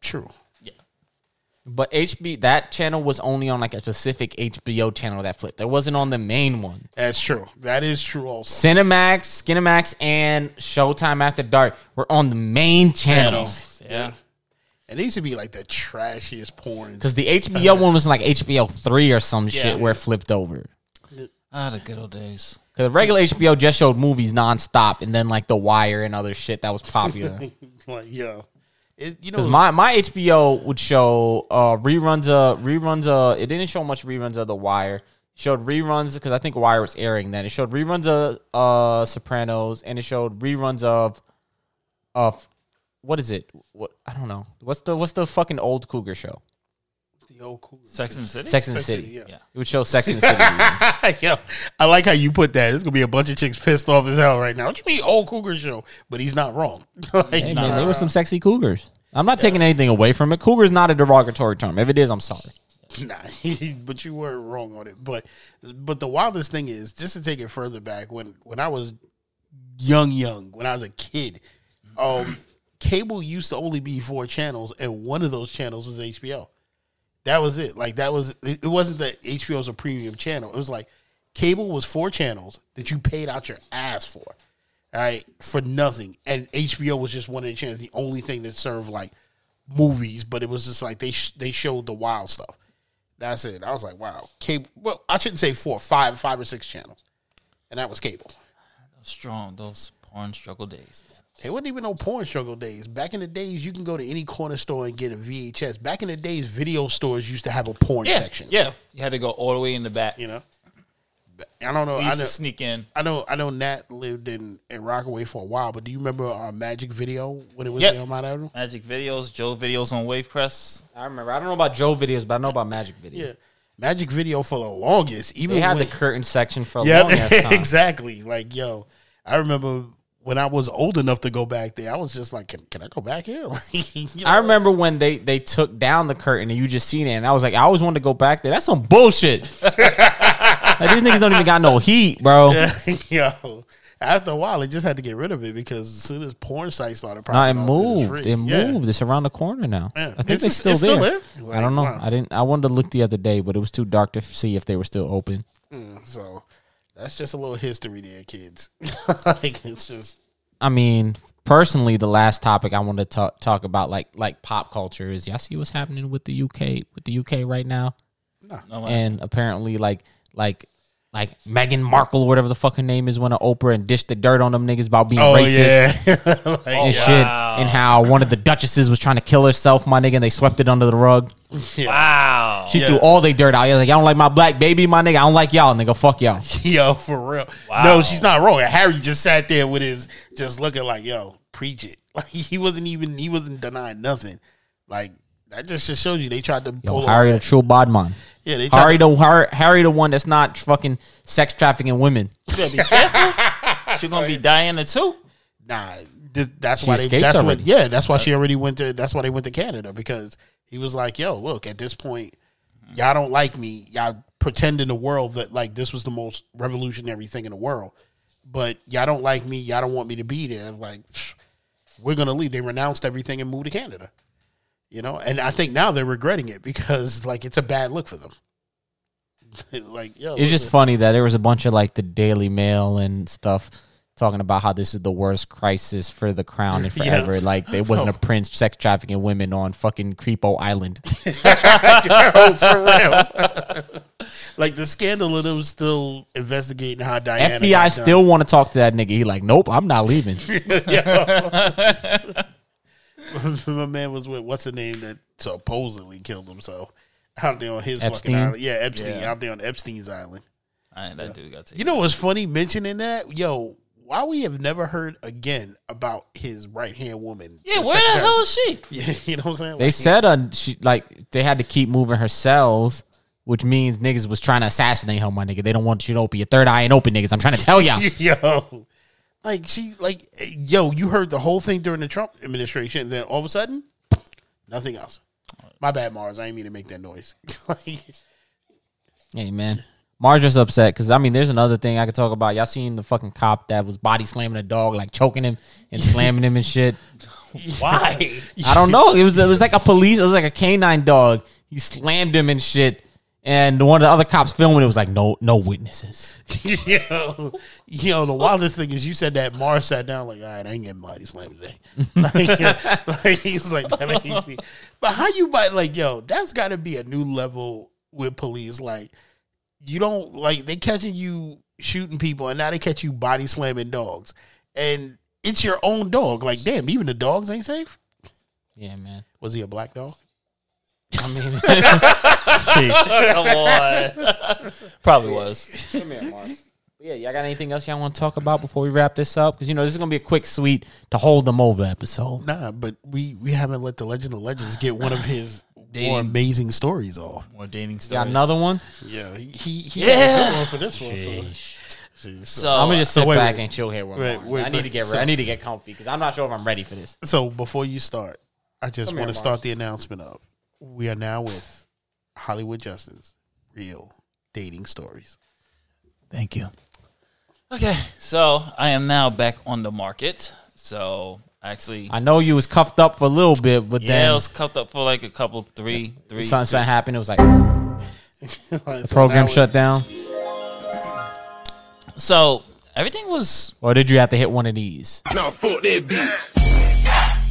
[0.00, 0.28] True.
[0.62, 0.72] Yeah.
[1.66, 5.58] But HB that channel was only on like a specific HBO channel that flipped.
[5.58, 6.88] That wasn't on the main one.
[6.94, 7.48] That's true.
[7.60, 8.28] That is true.
[8.28, 13.48] Also, Cinemax, Skinemax, and Showtime After Dark were on the main channel.
[13.82, 14.12] Yeah.
[14.88, 16.94] it needs to be like the trashiest porn.
[16.94, 19.50] Because the HBO one was like HBO three or some Yeah.
[19.62, 20.66] shit where it flipped over.
[21.52, 22.59] Ah, the good old days.
[22.72, 26.34] Because the regular HBO just showed movies nonstop, and then like The Wire and other
[26.34, 27.38] shit that was popular.
[27.86, 28.44] like yo,
[28.96, 33.46] it, you know, Because my, my HBO would show uh, reruns of reruns of it
[33.46, 34.96] didn't show much reruns of The Wire.
[34.96, 35.02] It
[35.34, 37.46] showed reruns because I think Wire was airing then.
[37.46, 41.20] It showed reruns of uh, Sopranos and it showed reruns of
[42.14, 42.46] of
[43.02, 43.50] what is it?
[43.72, 44.46] What I don't know.
[44.60, 46.42] What's the what's the fucking old Cougar show?
[47.40, 47.80] The Yo, cool.
[47.84, 48.48] Sex and the City.
[48.48, 49.02] Sex and the City.
[49.02, 49.36] the yeah.
[49.54, 50.38] It would show Sex and the City.
[50.40, 51.22] reruns.
[51.22, 51.36] Yo,
[51.78, 52.70] I like how you put that.
[52.70, 54.66] There's gonna be a bunch of chicks pissed off as hell right now.
[54.66, 55.84] What you mean, old cougar show?
[56.10, 56.84] But he's not wrong.
[57.14, 58.90] like, Hey, man, there were some sexy cougars.
[59.12, 60.40] I'm not taking anything away from it.
[60.40, 61.78] Cougar is not a derogatory term.
[61.78, 62.52] If it is, I'm sorry.
[63.00, 63.16] Nah,
[63.84, 64.96] but you weren't wrong on it.
[65.02, 65.24] But
[65.62, 68.94] but the wildest thing is just to take it further back when when I was
[69.78, 71.40] young, young, when I was a kid,
[71.96, 72.36] um,
[72.80, 76.48] cable used to only be four channels, and one of those channels was HBO.
[77.24, 77.76] That was it.
[77.76, 78.64] Like that was it.
[78.64, 80.50] wasn't that HBO was a premium channel.
[80.50, 80.88] It was like
[81.34, 84.34] cable was four channels that you paid out your ass for,
[84.94, 88.42] all right, for nothing, and HBO was just one of the channels, the only thing
[88.42, 89.12] that served like
[89.76, 92.56] movies, but it was just like they sh- they showed the wild stuff.
[93.18, 93.62] That's it.
[93.62, 94.66] I was like, wow, cable.
[94.74, 97.04] Well, I shouldn't say four, five, five or six channels,
[97.70, 98.32] and that was cable.
[99.02, 101.19] Strong those porn struggle days.
[101.42, 102.86] They wasn't even no porn struggle days.
[102.86, 105.82] Back in the days, you can go to any corner store and get a VHS.
[105.82, 108.48] Back in the days, video stores used to have a porn Yeah, section.
[108.50, 108.72] yeah.
[108.92, 110.18] You had to go all the way in the back.
[110.18, 110.42] you know.
[111.62, 111.96] I don't know.
[111.98, 112.24] We I used know.
[112.26, 112.84] to sneak in.
[112.94, 113.24] I know.
[113.26, 113.48] I know.
[113.48, 117.32] Nat lived in in Rockaway for a while, but do you remember our Magic Video
[117.54, 117.92] when it was Yep.
[117.94, 118.50] there on Mott Avenue?
[118.54, 120.82] Magic videos, Joe videos on Wavecrest.
[120.94, 121.32] I remember.
[121.32, 123.12] I don't know about Joe videos, but I know about Magic videos.
[123.18, 123.32] Yeah,
[123.78, 125.34] Magic Video for the longest.
[125.34, 127.10] Even They had when, the curtain section for a Yeah, long
[127.42, 127.52] time.
[127.54, 128.22] exactly.
[128.22, 128.86] Like, yo,
[129.24, 129.84] I remember
[130.22, 132.82] when I was old enough to go back there, I was just like, can, can
[132.82, 133.48] I go back here?
[133.72, 137.06] You know, I remember when they they took down the curtain and you just seen
[137.06, 138.52] it, and I was like, I always wanted to go back there.
[138.52, 139.50] That's some bullshit.
[139.62, 142.52] like, these niggas don't even got no heat, bro.
[143.08, 143.64] yo,
[144.00, 146.34] after a while, they just had to get rid of it because as soon as
[146.34, 148.26] porn sites started, No, it moved.
[148.26, 148.38] It.
[148.38, 148.72] Yeah.
[148.72, 148.88] moved.
[148.88, 149.92] It's around the corner now.
[149.96, 150.14] Yeah.
[150.18, 151.20] I think It's just- still, it's there.
[151.34, 151.56] still there?
[151.56, 151.84] I don't know.
[151.84, 151.98] Wow.
[152.00, 152.32] I didn't.
[152.32, 154.64] I wanted to look the other day, but it was too dark to see if
[154.64, 155.44] they were still open.
[155.72, 156.42] Mm, so
[157.00, 158.70] that's just a little history there, kids.
[159.26, 160.18] like, it's just
[160.60, 164.72] I mean, personally, the last topic I wanted to talk, talk about, like like pop
[164.72, 167.96] culture, is y'all see what's happening with the UK with the UK right now,
[168.68, 170.68] No, and apparently, like like
[171.12, 174.14] like Meghan Markle, or whatever the fucking name is, went to Oprah and dished the
[174.14, 178.22] dirt on them niggas about being oh racist yeah, Like, and shit, and how one
[178.22, 180.86] of the duchesses was trying to kill herself, my nigga, and they swept it under
[180.86, 181.32] the rug.
[181.78, 182.66] wow.
[182.70, 182.86] She Yeah.
[182.86, 183.64] threw all they dirt out.
[183.66, 185.16] He like, I don't like my black baby, my nigga.
[185.16, 185.96] I don't like y'all, nigga.
[185.96, 186.40] Fuck y'all.
[186.62, 187.48] yo, for real.
[187.68, 188.60] No, she's not wrong.
[188.60, 190.06] Harry just sat there with his
[190.36, 191.96] just looking like, yo, preach it.
[192.12, 194.40] Like he wasn't even he wasn't denying nothing.
[194.88, 195.12] Like
[195.50, 198.12] that just, just shows you they tried to Yo, pull Harry, on- the true bodman.
[198.44, 201.98] Yeah, they tried Harry, to, the Har- Harry, the one that's not fucking sex trafficking
[201.98, 202.30] women.
[202.50, 203.44] You better be careful.
[203.98, 205.16] She gonna be Diana too.
[205.68, 205.92] nah.
[206.32, 207.02] th- that's She why they.
[207.04, 207.60] escaped That's what.
[207.66, 208.92] Yeah, that's why she already went to.
[208.92, 212.34] That's why they went to Canada because he was like, "Yo, look, at this point,
[212.94, 213.88] y'all don't like me.
[213.90, 217.56] Y'all pretend in the world that like this was the most revolutionary thing in the
[217.56, 217.90] world,
[218.50, 219.58] but y'all don't like me.
[219.58, 220.70] Y'all don't want me to be there.
[220.70, 221.02] Like,
[222.00, 222.52] we're gonna leave.
[222.52, 224.10] They renounced everything and moved to Canada.
[224.90, 228.08] You know, and I think now they're regretting it because like it's a bad look
[228.08, 228.32] for them.
[229.72, 230.70] like, yo, It's just listen.
[230.70, 233.70] funny that there was a bunch of like the Daily Mail and stuff
[234.16, 237.04] talking about how this is the worst crisis for the crown and Yeah.
[237.20, 237.40] forever.
[237.40, 241.00] Like there wasn't a prince sex trafficking women on fucking Creepo Island.
[241.24, 241.32] Real.
[244.56, 247.64] like the scandal of them still investigating how Diana.
[247.64, 249.10] FBI still want to talk to that nigga.
[249.10, 250.36] He like, nope, I'm not leaving.
[253.66, 256.92] My man was with what's the name that supposedly killed himself
[257.42, 258.32] out there on his Epstein?
[258.34, 258.62] fucking island.
[258.62, 259.30] Yeah, Epstein Yeah.
[259.30, 260.42] out there on Epstein's island.
[260.94, 261.78] I ain't that dude got to.
[261.78, 263.38] You know what's funny mentioning that?
[263.38, 267.60] Yo, why we have never heard again about his right hand woman?
[267.64, 268.20] yeah, where the secretary.
[268.24, 268.78] hell is she?
[268.90, 269.78] Yeah, you know what I'm saying?
[269.78, 273.04] They Like, said uh, she like they had to keep moving her cells,
[273.44, 275.62] which means niggas was trying to assassinate her, my nigga.
[275.62, 277.32] They don't want you to open your third eye and open niggas.
[277.32, 278.00] I'm trying to tell y'all.
[278.18, 278.86] yo,
[279.44, 283.22] like she, like yo, you heard the whole thing during the Trump administration, and then
[283.24, 283.84] all of a sudden,
[284.68, 285.20] nothing else.
[285.80, 286.38] My bad, Mars.
[286.38, 287.34] I didn't mean to make that noise.
[287.68, 288.02] Like,
[289.32, 289.76] Hey man,
[290.18, 292.56] Marjo's upset because I mean, there's another thing I could talk about.
[292.56, 295.56] Y'all seen the fucking cop that was body slamming a dog, like choking him
[295.92, 296.96] and slamming him and shit.
[297.78, 298.40] Why?
[298.66, 299.14] I don't know.
[299.14, 300.18] It was it was like a police.
[300.18, 301.44] It was like a canine dog.
[301.68, 303.04] He slammed him and shit.
[303.42, 306.34] And one of the other cops filming it was like, no, no witnesses.
[306.86, 307.52] yo,
[307.86, 310.72] yo, the wildest thing is you said that Mars sat down like, all right, I
[310.72, 311.78] ain't getting body slammed today.
[312.16, 314.58] like, like, he was like, that ain't me.
[315.00, 318.78] But how you buy like, yo, that's got to be a new level with police.
[318.78, 319.10] Like,
[319.86, 323.88] you don't like they catching you shooting people, and now they catch you body slamming
[323.88, 324.34] dogs,
[324.74, 326.42] and it's your own dog.
[326.42, 327.98] Like, damn, even the dogs ain't safe.
[328.76, 329.24] Yeah, man.
[329.40, 330.14] Was he a black dog?
[331.18, 331.60] I mean,
[333.32, 334.72] Come on.
[335.02, 335.88] Probably was.
[335.92, 336.48] Come here, Mark.
[337.02, 339.54] Yeah, y'all got anything else y'all want to talk about before we wrap this up?
[339.56, 342.46] Because you know this is gonna be a quick, sweet to hold them over episode.
[342.46, 346.10] Nah, but we we haven't let the Legend of Legends get one of his Dating.
[346.10, 347.48] more amazing stories off.
[347.54, 348.18] More dating stories.
[348.18, 348.80] Got another one.
[349.06, 350.14] Yeah, he he, he Yeah.
[350.16, 351.16] had a good one for this one.
[351.16, 351.44] So.
[352.12, 353.62] So, So I'm gonna just so sit wait, back wait.
[353.64, 354.04] and chill here.
[354.04, 356.06] Where Wait, I'm wait, I need to get So- I need to get comfy because
[356.06, 357.16] I'm not sure if I'm ready for this.
[357.24, 358.38] so before you start,
[358.82, 360.38] I just want to start the announcement of
[360.80, 361.86] we are now with
[362.36, 363.34] Hollywood Justin's
[363.76, 364.12] real
[364.52, 365.38] dating stories.
[366.30, 366.68] Thank you.
[367.72, 370.54] Okay, so I am now back on the market.
[370.74, 374.34] So actually, I know you was cuffed up for a little bit, but yeah, I
[374.34, 376.44] was cuffed up for like a couple, three, three.
[376.44, 377.16] something, something happened.
[377.16, 377.38] It was like
[378.70, 380.00] the program shut down,
[382.18, 382.64] So
[382.96, 385.22] everything was or did you have to hit one of these?
[385.34, 386.30] Nah, fuck that bitch.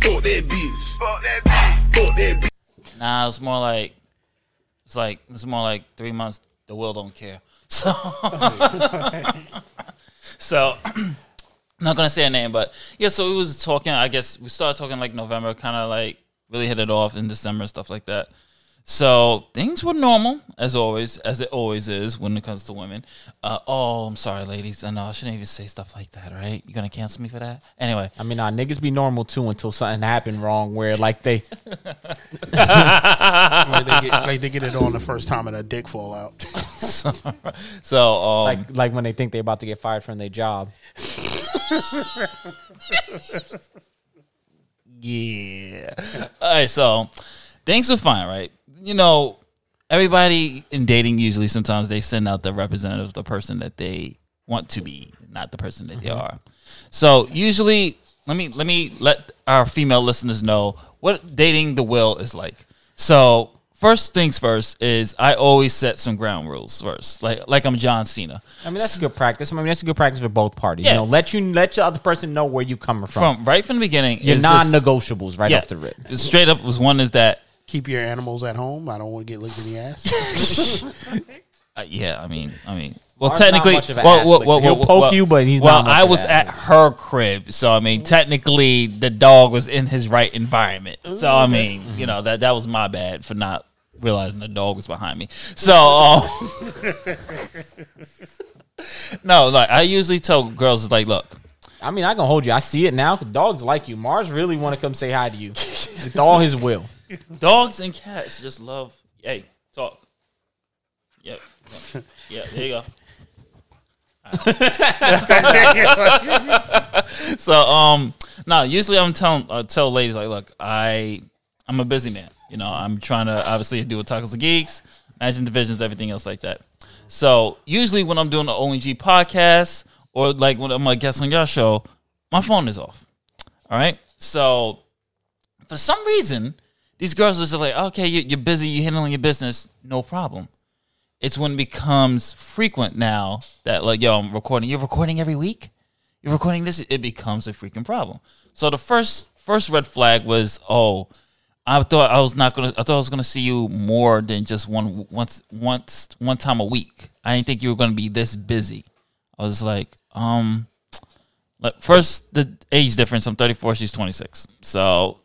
[0.03, 0.99] Fuck that bitch.
[0.99, 1.95] Fuck that bitch.
[1.95, 2.48] Fuck that bitch.
[2.99, 3.27] Nah.
[3.27, 3.95] It's more like
[4.85, 6.41] it's like it's more like three months.
[6.67, 7.41] The will don't care.
[7.71, 7.93] So,
[10.39, 10.75] so
[11.79, 13.09] not gonna say a name, but yeah.
[13.09, 13.93] So we was talking.
[13.93, 16.17] I guess we started talking like November, kind of like
[16.49, 18.29] really hit it off in December and stuff like that.
[18.89, 23.05] So things were normal as always, as it always is when it comes to women.
[23.43, 24.83] Uh, oh, I'm sorry, ladies.
[24.83, 26.63] I know I shouldn't even say stuff like that, right?
[26.65, 27.61] You gonna cancel me for that?
[27.77, 31.43] Anyway, I mean, nah, niggas be normal too until something happened wrong where like they
[32.51, 36.15] like, they get, like they get it on the first time and a dick fall
[36.15, 36.41] out.
[36.41, 37.11] so,
[37.83, 40.71] so um, like like when they think they're about to get fired from their job.
[45.01, 45.93] Yeah.
[46.41, 47.09] All right, so
[47.65, 48.51] things were fine, right?
[48.81, 49.37] You know,
[49.89, 54.17] everybody in dating usually sometimes they send out the representative of the person that they
[54.47, 56.19] want to be, not the person that they mm-hmm.
[56.19, 56.39] are.
[56.89, 62.17] So usually, let me let me let our female listeners know what dating the will
[62.17, 62.55] is like.
[62.95, 67.75] So first things first is I always set some ground rules first, like like I'm
[67.75, 68.41] John Cena.
[68.65, 69.51] I mean, that's a good practice.
[69.51, 70.85] I mean, that's a good practice for both parties.
[70.85, 70.91] Yeah.
[70.91, 73.37] You know, let you let your other person know where you coming from.
[73.37, 75.95] From right from the beginning, Your non-negotiables right yeah, off the rip.
[76.15, 78.89] Straight up was one is that Keep your animals at home.
[78.89, 81.23] I don't want to get licked in the ass.
[81.77, 84.59] Uh, yeah, I mean, I mean, well, Mark's technically, much of an well, well, well,
[84.59, 85.77] He'll well, poke well, you, but he's well.
[85.77, 89.69] not much I was at ass her crib, so I mean, technically, the dog was
[89.69, 90.97] in his right environment.
[91.15, 93.65] So I mean, you know that that was my bad for not
[94.01, 95.29] realizing the dog was behind me.
[95.55, 96.21] So, um,
[99.23, 101.25] no, like I usually tell girls, is like, look,
[101.81, 102.51] I mean, I can hold you.
[102.51, 103.15] I see it now.
[103.15, 103.95] Dogs like you.
[103.95, 106.83] Mars really want to come say hi to you with all his will.
[107.39, 108.95] dogs and cats just love.
[109.21, 110.05] Hey, talk.
[111.23, 111.39] Yep.
[111.93, 112.83] Yeah, yeah, there you go.
[117.37, 118.13] so um
[118.45, 121.19] no usually i'm telling I tell ladies like look i
[121.67, 124.83] i'm a busy man you know i'm trying to obviously do with tacos and geeks
[125.19, 126.61] managing divisions everything else like that
[127.07, 129.83] so usually when i'm doing the ong podcast
[130.13, 131.83] or like when i'm a guest on your show
[132.31, 133.07] my phone is off
[133.67, 134.77] all right so
[135.67, 136.53] for some reason
[136.99, 140.47] these girls are just like okay you- you're busy you're handling your business no problem.
[141.19, 144.69] It's when it becomes frequent now that like yo i'm recording.
[144.69, 145.69] You're recording every week?
[146.21, 146.79] You're recording this?
[146.89, 148.19] It becomes a freaking problem.
[148.53, 151.07] So the first first red flag was oh
[151.65, 154.45] i thought i was not gonna i thought i was gonna see you more than
[154.45, 157.09] just one once once one time a week.
[157.23, 158.85] I didn't think you were gonna be this busy.
[159.37, 160.67] I was like um
[161.61, 165.17] like first the age difference i'm 34 she's 26 so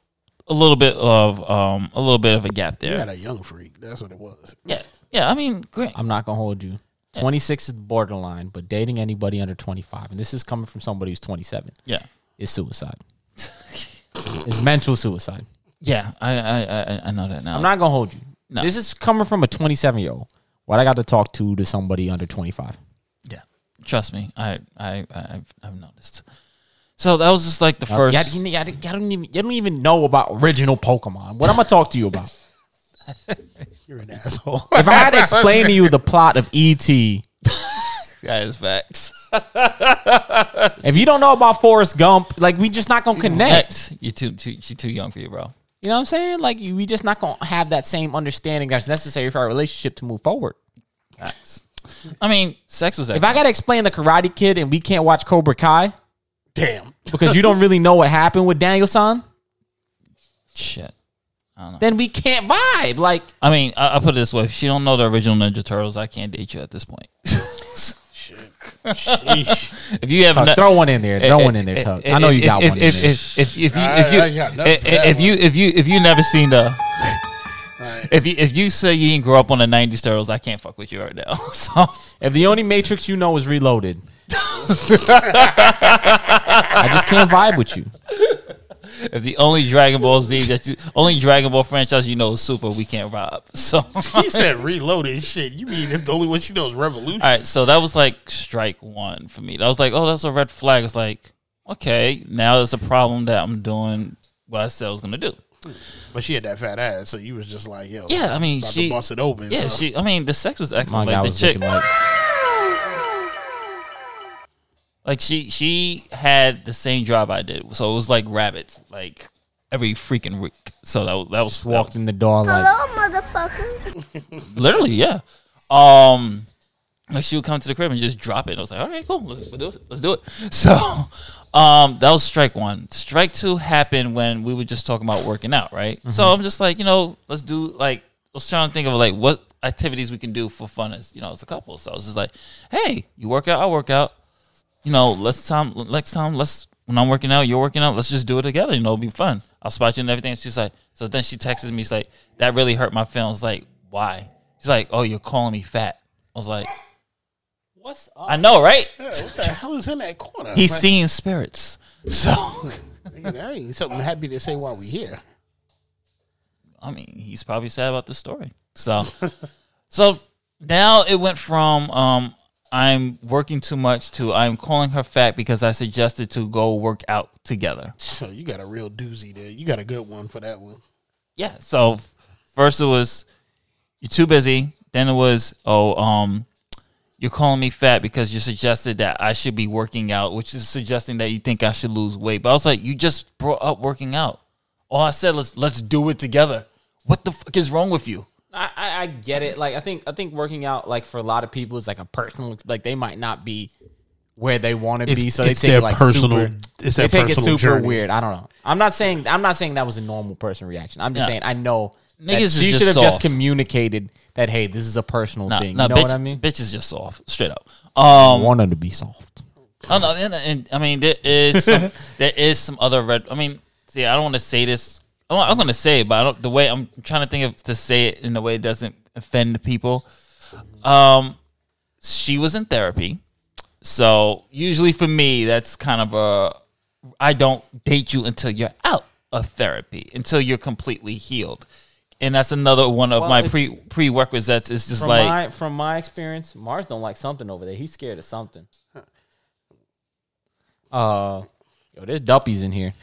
[0.48, 2.90] a little bit of um a little bit of a gap there.
[2.90, 3.80] you there had a young freak.
[3.80, 4.56] That's what it was.
[4.64, 6.78] yeah yeah i mean great I'm not gonna hold you.
[7.14, 11.12] 26 is the borderline, but dating anybody under 25, and this is coming from somebody
[11.12, 12.02] who's 27, yeah
[12.38, 12.96] is suicide.
[13.36, 15.46] it's mental suicide.
[15.80, 17.56] Yeah, I I I, I know that now.
[17.56, 18.20] I'm not gonna hold you.
[18.50, 18.62] No.
[18.62, 20.28] This is coming from a 27 year old.
[20.66, 22.78] What I got to talk to to somebody under 25.
[23.24, 23.40] Yeah,
[23.84, 26.22] trust me, I I I've, I've noticed.
[26.96, 28.14] So that was just like the first.
[28.34, 31.36] y'all- y'all- y'all don't even, you don't even know about original Pokemon.
[31.36, 32.34] What am I'm gonna talk to you about?
[33.86, 34.62] You're an asshole.
[34.72, 36.86] If I had to explain to you the plot of E ET,
[38.22, 39.12] that is facts.
[40.84, 43.92] if you don't know about Forrest Gump, like we just not gonna connect.
[44.00, 45.52] You're too, too she too young for you, bro.
[45.82, 46.38] You know what I'm saying?
[46.40, 49.96] Like you- we just not gonna have that same understanding that's necessary for our relationship
[49.96, 50.54] to move forward.
[51.18, 51.64] Facts.
[52.22, 53.10] I mean, sex was.
[53.10, 55.92] If I gotta explain the Karate Kid and we can't watch Cobra Kai
[56.54, 56.94] Damn.
[57.10, 59.24] because you don't really know what happened with Daniel-san,
[60.54, 60.92] shit.
[61.80, 62.98] then we can't vibe.
[62.98, 65.36] Like I mean, I, I'll put it this way: if she don't know the original
[65.36, 67.08] Ninja Turtles, I can't date you at this point.
[68.84, 69.98] Sheesh.
[70.02, 71.18] if you have Tuck, not, throw one in there.
[71.20, 72.02] Throw eh, one in there, eh, Tuck.
[72.04, 73.10] Eh, I know you got if, one in If, there.
[73.10, 75.56] if, if, if you if you I got nothing if, for that if you if
[75.56, 76.74] you if you never seen the
[78.12, 80.60] if you if you say you didn't grow up on the '90s turtles, I can't
[80.60, 81.34] fuck with you right now.
[81.52, 81.86] So
[82.20, 84.00] If the only Matrix you know is Reloaded,
[85.54, 87.84] I just can't vibe with you.
[89.12, 92.40] if the only Dragon Ball Z that you only Dragon Ball franchise you know is
[92.40, 93.42] Super, we can't rob.
[93.54, 93.80] So
[94.22, 95.52] He said reloaded shit.
[95.52, 97.22] You mean if the only one she knows is Revolution?
[97.22, 99.56] All right, so that was like strike one for me.
[99.56, 100.84] That was like, oh, that's a red flag.
[100.84, 101.32] It's like,
[101.68, 105.34] okay, now there's a problem that I'm doing what I said I was gonna do.
[106.12, 108.58] But she had that fat ass, so you was just like, yo, Yeah, I mean,
[108.58, 109.50] about she to bust it open.
[109.50, 109.68] Yeah, so.
[109.68, 109.96] she.
[109.96, 111.08] I mean, the sex was My excellent.
[111.08, 111.84] guy Like the was chick, looking like
[115.06, 119.28] like she she had the same job I did, so it was like rabbits, like
[119.70, 120.70] every freaking week.
[120.84, 124.56] So that was, that was walked in the door like Hello, motherfucker.
[124.56, 125.20] literally, yeah.
[125.68, 126.46] Um,
[127.12, 128.56] like she would come to the crib and just drop it.
[128.56, 129.82] I was like, all right, cool, let's, let's do it.
[129.88, 130.20] Let's do it.
[130.52, 130.74] So,
[131.52, 132.90] um, that was strike one.
[132.90, 136.00] Strike two happened when we were just talking about working out, right?
[136.08, 138.02] So I'm just like, you know, let's do like I
[138.34, 141.20] was trying to think of like what activities we can do for fun as you
[141.20, 141.78] know as a couple.
[141.78, 142.30] So I was just like,
[142.70, 144.12] hey, you work out, I work out.
[144.84, 148.10] You know, let's time next time let's when I'm working out, you're working out, let's
[148.10, 148.74] just do it together.
[148.74, 149.42] You know, it'll be fun.
[149.62, 150.34] I'll spot you and everything.
[150.36, 153.42] She's like, so then she texts me, she's like, that really hurt my feelings.
[153.42, 154.28] Like, why?
[154.58, 155.98] She's like, oh, you're calling me fat.
[156.34, 156.68] I was like,
[157.74, 158.26] what's up?
[158.28, 158.88] I know, right?
[158.98, 160.54] Yeah, what the hell is in that corner?
[160.54, 161.78] He's Like, seeing spirits.
[162.08, 162.32] So,
[163.08, 165.20] nigga, that ain't something happy to say while we here.
[166.82, 168.52] I mean, he's probably sad about the story.
[168.74, 169.04] So,
[169.88, 170.18] so
[170.60, 172.34] now it went from um,
[172.74, 177.04] I'm working too much to I'm calling her fat because I suggested to go work
[177.06, 177.94] out together.
[177.98, 179.48] So you got a real doozy there.
[179.48, 180.82] You got a good one for that one.
[181.36, 181.54] Yeah.
[181.60, 182.00] So
[182.56, 183.26] first it was
[184.00, 184.72] you're too busy.
[184.90, 186.46] Then it was oh um
[187.16, 190.68] you're calling me fat because you suggested that I should be working out, which is
[190.68, 192.42] suggesting that you think I should lose weight.
[192.42, 194.40] But I was like, you just brought up working out.
[194.88, 196.66] All I said let's let's do it together.
[197.04, 198.26] What the fuck is wrong with you?
[198.54, 199.58] I, I, I get it.
[199.58, 201.98] Like I think I think working out like for a lot of people is like
[201.98, 203.70] a personal like they might not be
[204.36, 206.56] where they want to be, It's- so they take their it like personal- super.
[206.80, 207.86] it's they their take it super journey.
[207.86, 208.10] weird.
[208.10, 208.48] I don't know.
[208.64, 211.00] I'm not saying I'm not saying that was a normal person reaction.
[211.02, 211.32] I'm just Yeah.
[211.32, 214.86] saying I know that Niggas is she just should have just communicated that hey, this
[214.86, 215.76] is a personal Nah, thing.
[215.76, 216.38] nah, you know bitch, what I mean?
[216.40, 217.68] Bitch is just soft, straight up.
[217.96, 219.42] I Um, want her to be soft.
[219.90, 223.24] Oh no, and, and I mean there is some there is some other red.
[223.30, 225.00] I mean, see, I don't want to say this.
[225.30, 226.42] I'm, I'm going to say it, but I don't.
[226.42, 228.94] The way I'm trying to think of to say it in a way it doesn't
[229.14, 230.04] offend people.
[230.82, 231.36] Um,
[232.02, 233.18] she was in therapy,
[233.80, 236.56] so usually for me that's kind of a.
[237.20, 241.66] I don't date you until you're out of therapy, until you're completely healed,
[242.20, 244.70] and that's another one of Well, my it's- pre prerequisites.
[244.70, 247.74] It's just From like my from my experience, Mars don't like something over there.
[247.74, 248.66] He's scared of something.
[250.92, 251.42] Uh,
[251.96, 252.94] yo, there's duppies in here.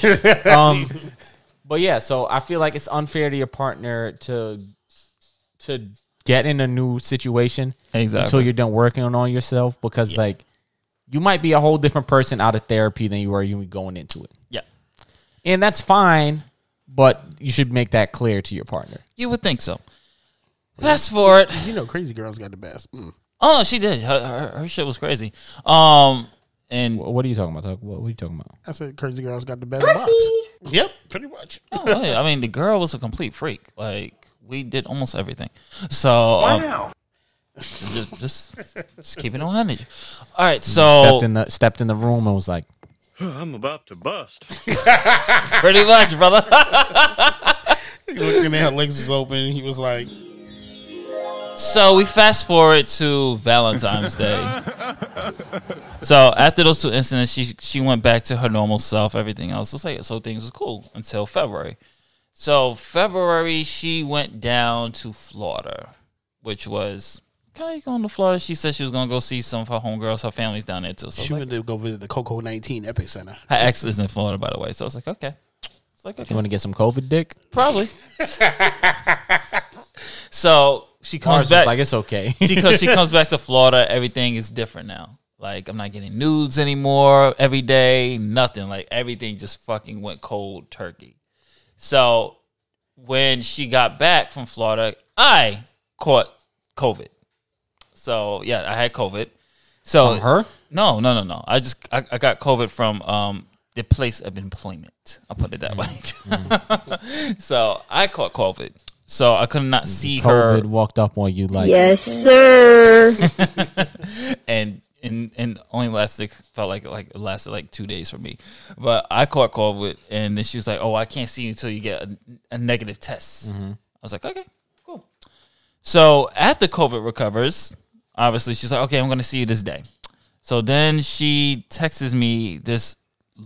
[0.50, 0.88] um,
[1.64, 4.60] but yeah, so I feel like it's unfair to your partner to
[5.60, 5.88] to
[6.24, 8.24] get in a new situation Exactly.
[8.24, 10.44] until you're done working on yourself because like
[11.10, 13.96] you might be a whole different person out of therapy than you were you going
[13.96, 14.30] into it.
[14.50, 14.62] yeah.
[15.44, 16.42] And that's fine,
[16.88, 18.96] but you should make that clear to your partner.
[19.16, 19.78] You would think so.
[20.80, 21.50] Fast forward.
[21.66, 22.90] You know, crazy girls got the best.
[22.92, 23.12] Mm.
[23.40, 24.00] Oh she did.
[24.00, 25.32] Her, her, her shit was crazy.
[25.66, 26.26] Um,
[26.74, 27.64] and Wh- What are you talking about?
[27.68, 28.56] Talk- What, what are you talking about?
[28.66, 30.12] I said crazy girls got the best box.
[30.62, 31.60] Yep, pretty much.
[31.72, 33.60] oh, yeah, I mean, the girl was a complete freak.
[33.76, 34.14] Like
[34.46, 35.50] we did almost everything.
[35.90, 36.10] So
[36.40, 36.92] um,
[37.58, 38.54] just, just
[38.96, 39.86] just keep it on hundred.
[40.38, 42.64] All right, so stepped in the stepped in the room and was like,
[43.20, 44.46] I'm about to bust.
[45.60, 46.42] pretty much, brother.
[48.06, 49.52] He looked in her legs was open.
[49.52, 50.08] He was like,
[51.56, 54.38] So we fast forward to Valentine's Day.
[55.98, 59.14] so after those two incidents, she she went back to her normal self.
[59.14, 61.76] Everything else was like so things was cool until February.
[62.32, 65.94] So February, she went down to Florida,
[66.42, 67.22] which was
[67.56, 67.80] okay.
[67.80, 70.24] Going to Florida, she said she was gonna go see some of her homegirls.
[70.24, 71.10] Her family's down there too.
[71.12, 73.36] So I was she like, went to go visit the Coco 19 epicenter.
[73.48, 74.72] her ex is in Florida, by the way.
[74.72, 75.34] So I was like, okay.
[75.94, 76.28] It's like okay.
[76.28, 77.88] "You want to get some COVID dick?" Probably.
[80.30, 81.66] so she comes Mars back.
[81.66, 82.80] like, "It's okay." she comes.
[82.80, 83.86] She comes back to Florida.
[83.90, 85.18] Everything is different now.
[85.38, 88.18] Like I'm not getting nudes anymore every day.
[88.18, 88.68] Nothing.
[88.68, 91.16] Like everything just fucking went cold turkey.
[91.76, 92.38] So
[92.96, 95.64] when she got back from Florida, I
[95.98, 96.32] caught
[96.76, 97.08] COVID.
[97.92, 99.28] So yeah, I had COVID.
[99.82, 100.46] So From her?
[100.70, 101.44] No, no, no, no.
[101.46, 105.18] I just I, I got COVID from um the place of employment.
[105.28, 107.34] I'll put it that way.
[107.38, 108.72] so I caught COVID.
[109.14, 113.16] So I could not see her COVID walked up on you like, Yes, sir.
[114.48, 118.38] and and and only lasted felt like like it lasted like two days for me.
[118.76, 121.70] But I caught COVID, and then she was like, "Oh, I can't see you until
[121.70, 122.18] you get a,
[122.50, 123.70] a negative test." Mm-hmm.
[123.74, 124.46] I was like, "Okay,
[124.84, 125.06] cool."
[125.82, 127.72] So after COVID recovers,
[128.16, 129.84] obviously she's like, "Okay, I'm going to see you this day."
[130.42, 132.96] So then she texts me this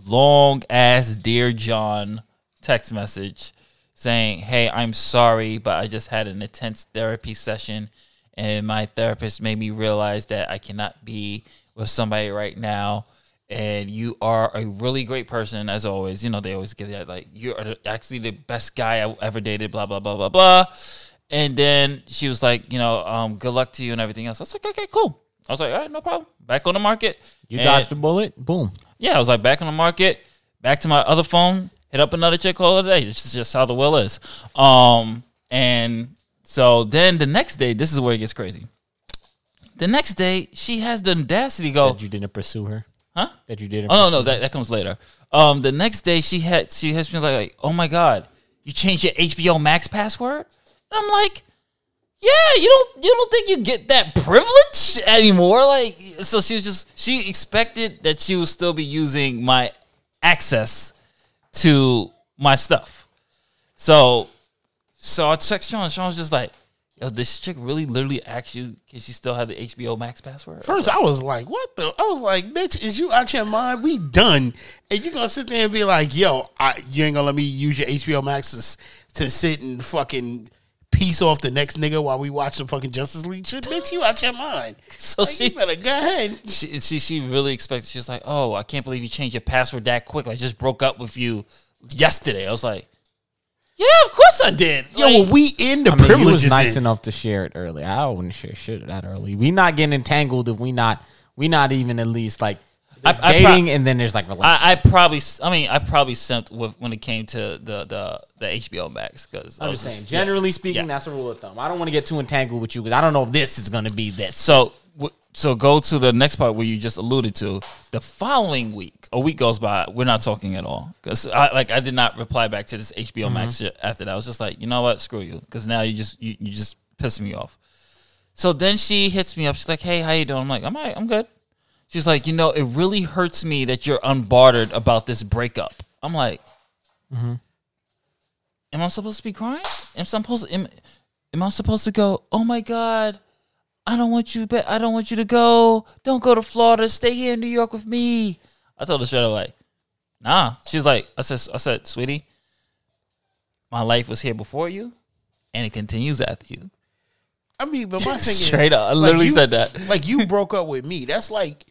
[0.07, 2.23] long ass dear John
[2.59, 3.53] text message
[3.99, 7.89] saying, "Hey, I'm sorry, but I just had an intense therapy session,
[8.35, 11.43] and my therapist made me realize that I cannot be
[11.75, 13.05] with somebody right now."
[13.49, 16.23] And you are a really great person, as always.
[16.23, 19.39] You know they always give that like you are actually the best guy I ever
[19.41, 19.71] dated.
[19.71, 20.65] Blah blah blah blah blah.
[21.31, 24.39] And then she was like, you know, um, good luck to you and everything else.
[24.39, 25.21] I was like, okay, cool.
[25.47, 26.25] I was like, all right, no problem.
[26.39, 27.19] Back on the market.
[27.47, 28.35] You And- dodged the bullet.
[28.37, 28.71] Boom.
[28.97, 30.25] yeah, I was like back on the market,
[30.61, 33.03] back to my other phone, hit up another chick all day.
[33.03, 34.19] This is just how the will is.
[34.55, 38.67] Um, and so then the next day, this is where it gets crazy.
[39.75, 42.85] The next day, she has the audacity to go, That you didn't pursue her.
[43.15, 43.29] huh?
[43.47, 43.91] That you didn't.
[43.91, 44.97] Oh no, no, that, that comes later.
[45.31, 48.27] Um, the next day she had she has me like, like, oh my god,
[48.63, 50.45] you changed your HBO Max password.
[50.91, 51.43] And I'm like,
[52.19, 55.65] yeah, you don't you don't think you get that privilege anymore?
[55.65, 59.71] Like, so she was just she expected that she would still be using my
[60.21, 60.91] access
[61.53, 63.07] to my stuff.
[63.75, 64.27] So,
[64.97, 65.89] so I text Sean.
[65.89, 66.51] Sean was just like,
[67.01, 70.63] yo, this chick really literally asked you, can she still have the HBO Max password?
[70.63, 73.83] First, I was like, "What the?" I was like, "Bitch, is you out your mind?
[73.83, 74.53] We done?"
[74.91, 77.43] And you gonna sit there and be like, "Yo, I, you ain't gonna let me
[77.43, 80.49] use your HBO Max to, to sit and fucking
[80.91, 83.63] piece off the next nigga while we watch some fucking Justice League shit?
[83.65, 84.75] Bitch, you out your mind?
[84.91, 87.87] So Like, she you better go ahead." she, she she really expected.
[87.87, 90.27] She was like, "Oh, I can't believe you changed your password that quick.
[90.27, 91.45] I just broke up with you
[91.95, 92.87] yesterday." I was like,
[93.77, 96.43] "Yeah, of course I did." Yo, Like, when we in the I mean, you privileges,
[96.43, 96.79] was nice in.
[96.79, 97.83] enough to share it early.
[97.83, 99.35] I wouldn't share shit that early.
[99.35, 102.57] We not getting entangled if we not we not even at least like
[103.05, 104.61] I- I dating pro- and then there's like relationship.
[104.61, 108.19] I, I probably, I mean, I probably simped with when it came to the the
[108.39, 111.59] the HBO Max because I'm just saying, generally speaking, that's a rule of thumb.
[111.59, 113.57] I don't want to get too entangled with you because I don't know if this
[113.57, 114.35] is going to be this.
[114.35, 114.73] So,
[115.33, 117.61] so go to the next part where you just alluded to.
[117.91, 121.71] The following week, a week goes by, we're not talking at all because I like
[121.71, 123.33] I did not reply back to this HBO mm-hmm.
[123.35, 124.11] Max shit after that.
[124.11, 126.51] I was just like, you know what, screw you, because now you just you, you
[126.51, 127.57] just pissing me off.
[128.33, 129.55] So then she hits me up.
[129.55, 130.39] She's like, hey, how you doing?
[130.39, 131.27] I'm like, I'm all right, I'm good.
[131.89, 135.73] She's like, you know, it really hurts me that you're unbartered about this breakup.
[136.03, 136.39] I'm like,
[137.11, 137.33] mm-hmm.
[138.71, 139.63] am I supposed to be crying?
[139.95, 140.67] Am I supposed am,
[141.33, 142.21] am I supposed to go?
[142.31, 143.19] Oh my god,
[143.87, 144.45] I don't want you.
[144.45, 145.87] But I don't want you to go.
[146.03, 146.87] Don't go to Florida.
[146.87, 148.39] Stay here in New York with me.
[148.77, 149.51] I told her straight away,
[150.21, 150.57] nah.
[150.67, 152.23] She's like, I said, I said, sweetie,
[153.71, 154.93] my life was here before you,
[155.55, 156.69] and it continues after you.
[157.59, 159.87] I mean, but my thing is, Straight up, I like, literally you- said that.
[159.87, 161.05] Like you broke up with me.
[161.05, 161.65] That's like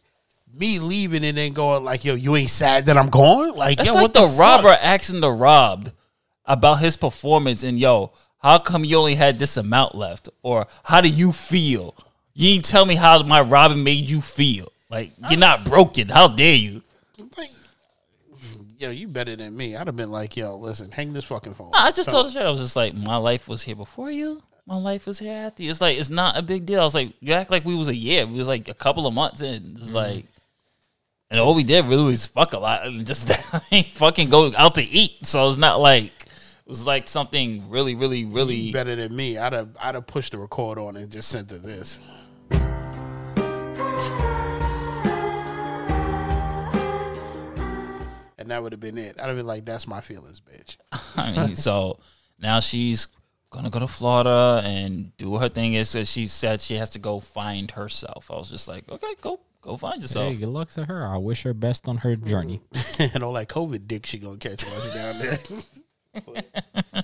[0.53, 3.87] me leaving and then going like, "Yo, you ain't sad that I'm gone." Like, That's
[3.87, 5.91] yo, like what the, the, robber asking the robbed
[6.45, 10.29] about his performance and yo, how come you only had this amount left?
[10.43, 11.95] Or how do you feel?
[12.33, 14.71] You ain't tell me how my robbing made you feel.
[14.89, 16.09] Like you're not broken.
[16.09, 16.81] How dare you?
[17.37, 17.51] Like,
[18.77, 19.75] yo, you better than me.
[19.75, 22.31] I'd have been like, "Yo, listen, hang this fucking phone." Nah, I just told her
[22.31, 22.45] straight.
[22.45, 24.41] I was just like, my life was here before you.
[24.65, 25.69] My life was here after you.
[25.69, 26.81] It's like it's not a big deal.
[26.81, 28.25] I was like, you act like we was a year.
[28.25, 29.75] We was like a couple of months in.
[29.77, 29.95] It's mm-hmm.
[29.95, 30.25] like,
[31.31, 33.31] and all we did really was fuck a lot and just
[33.93, 35.25] fucking go out to eat.
[35.25, 38.71] So it's not like it was like something really, really, really.
[38.71, 39.37] better than me.
[39.37, 41.99] I'd have I'd have pushed the record on and just sent her this.
[48.37, 49.19] And that would have been it.
[49.19, 50.77] I'd have been like, "That's my feelings, bitch."
[51.17, 51.99] I mean, so
[52.39, 53.07] now she's
[53.51, 55.73] gonna go to Florida and do her thing.
[55.73, 58.31] Is she said she has to go find herself.
[58.31, 60.33] I was just like, okay, go go find yourself.
[60.33, 61.05] Hey, good luck to her.
[61.05, 62.61] I wish her best on her journey.
[62.99, 65.39] and all that COVID dick she gonna catch while she down there.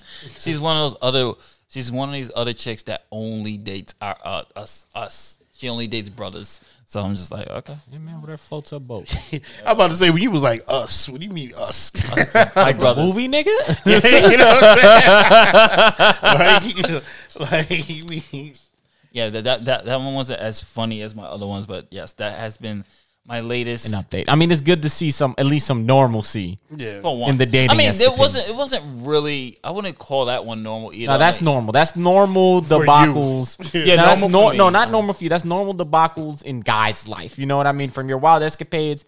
[0.38, 1.32] She's one of those other.
[1.68, 5.38] She's one of these other chicks that only dates our uh, us us.
[5.52, 6.60] She only dates brothers.
[6.84, 7.76] So I'm just like, okay.
[7.90, 9.16] Yeah, man, whatever floats her boat.
[9.64, 11.08] I'm about to say when you was like us.
[11.08, 11.92] What do you mean us?
[12.54, 13.06] My brothers.
[13.06, 13.46] Movie nigga.
[13.86, 14.64] you know what
[16.22, 17.02] I'm saying?
[17.40, 17.70] like, like
[18.06, 18.52] we,
[19.16, 22.12] Yeah, that, that that that one wasn't as funny as my other ones, but yes,
[22.14, 22.84] that has been
[23.24, 24.26] my latest An update.
[24.28, 26.58] I mean, it's good to see some at least some normalcy.
[26.76, 27.00] yeah.
[27.00, 27.30] for one.
[27.30, 28.18] in the dating I mean, there escapades.
[28.18, 28.48] wasn't.
[28.50, 29.58] It wasn't really.
[29.64, 31.12] I wouldn't call that one normal either.
[31.12, 31.72] No, that's Like, normal.
[31.72, 33.56] That's normal For debacles.
[33.86, 34.58] Yeah, No, that's normal nor- for me.
[34.58, 35.30] no, not normal for you.
[35.30, 37.38] That's normal debacles in guys' life.
[37.38, 37.90] You know what I mean?
[37.90, 39.04] From your wild escapades,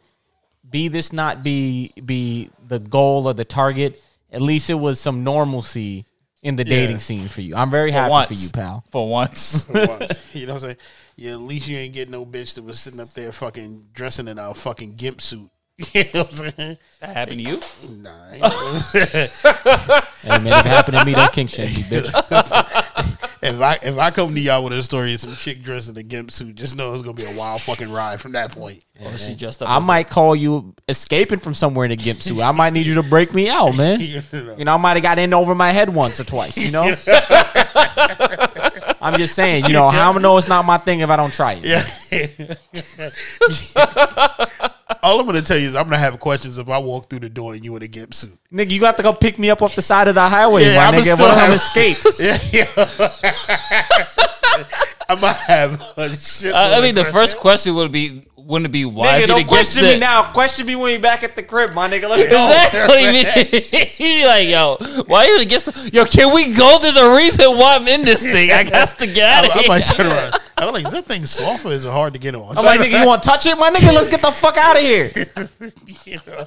[0.69, 4.03] be this not be be the goal or the target.
[4.33, 6.07] At least it was some normalcy
[6.43, 6.99] in the dating Yeah.
[6.99, 7.55] scene for you.
[7.57, 8.85] I'm very for happy once, for you, pal.
[8.91, 9.65] For once.
[9.71, 10.13] for once.
[10.35, 10.77] You know what I'm saying?
[11.17, 14.29] Yeah, at least you ain't getting no bitch that was sitting up there fucking dressing
[14.29, 15.51] in a fucking gimp suit.
[15.95, 16.79] You know what I'm saying?
[17.01, 17.61] that happened to you?
[17.89, 18.11] Nah.
[18.11, 18.45] I ain't-
[20.23, 22.85] Hey man, if it happened to me, don't kink shame me, bitch.
[23.43, 25.97] If I if I come to y'all with a story of some chick dressed in
[25.97, 28.85] a gimp suit, just know it's gonna be a wild fucking ride from that point.
[29.05, 29.69] Or she dressed up.
[29.69, 32.41] I as a- might call you escaping from somewhere in a gimp suit.
[32.41, 34.01] I might need you to break me out, man.
[34.59, 36.57] You know, I might have got in over my head once or twice.
[36.57, 36.83] You know,
[39.01, 39.67] I'm just saying.
[39.67, 41.65] You know, how am I know it's not my thing if I don't try it?
[41.65, 41.83] Yeah.
[45.03, 47.29] All I'm gonna tell you is I'm gonna have questions if I walk through the
[47.29, 48.37] door and you in a gimp suit.
[48.53, 50.77] Nigga, you got to go pick me up off the side of the highway, Yeah,
[50.77, 51.15] my I'ma nigga.
[51.15, 52.07] still What I'm have- escaped?
[52.21, 52.69] Yeah, yeah.
[55.11, 56.53] I might have a shit.
[56.53, 59.47] Uh, I, I mean, the first question would be, wouldn't it be why Nigga, don't
[59.47, 60.01] question me set?
[60.01, 60.33] now.
[60.33, 62.09] Question me when we back at the crib, my nigga.
[62.09, 62.49] Let's go.
[62.49, 63.61] Exactly.
[63.99, 65.93] He like, yo, why are you the guest?
[65.93, 66.79] Yo, can we go?
[66.81, 68.51] There's a reason why I'm in this thing.
[68.51, 69.65] I got to get out of I, here.
[69.65, 70.35] I might turn around.
[70.57, 72.57] I'm like, is that thing soft or is it hard to get on?
[72.57, 73.93] I'm like, nigga, you want to touch it, my nigga?
[73.93, 75.11] Let's get the fuck out of here.
[76.07, 76.45] You know?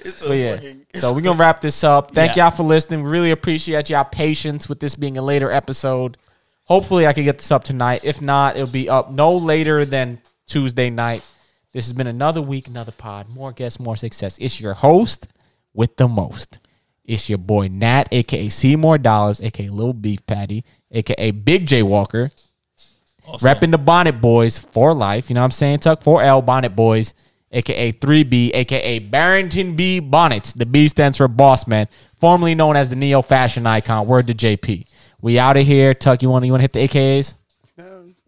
[0.00, 0.86] It's a yeah, fucking.
[0.96, 2.12] so we're gonna wrap this up.
[2.14, 2.44] Thank Yeah.
[2.44, 3.02] y'all for listening.
[3.02, 6.18] We really appreciate y'all patience with this being a later episode.
[6.64, 8.02] Hopefully, I can get this up tonight.
[8.04, 11.24] If not, it'll be up no later than Tuesday night.
[11.72, 13.28] This has been another week, another pod.
[13.28, 14.38] More guests, more success.
[14.40, 15.28] It's your host
[15.74, 16.58] with the most.
[17.04, 22.30] It's your boy Nat, aka Seymour Dollars, aka Little Beef Patty, aka Big J Walker,
[23.26, 25.30] repping the Bonnet Boys for life.
[25.30, 25.78] You know what I'm saying?
[25.78, 27.14] Tuck 4L Bonnet Boys,
[27.50, 30.52] aka 3B, aka Barrington B Bonnets.
[30.52, 31.88] The B stands for Boss Man,
[32.20, 34.06] formerly known as the Neo Fashion Icon.
[34.06, 34.84] Word to JP.
[35.22, 35.94] We out of here.
[35.94, 37.37] Tuck, you want to you want to hit the AKAs?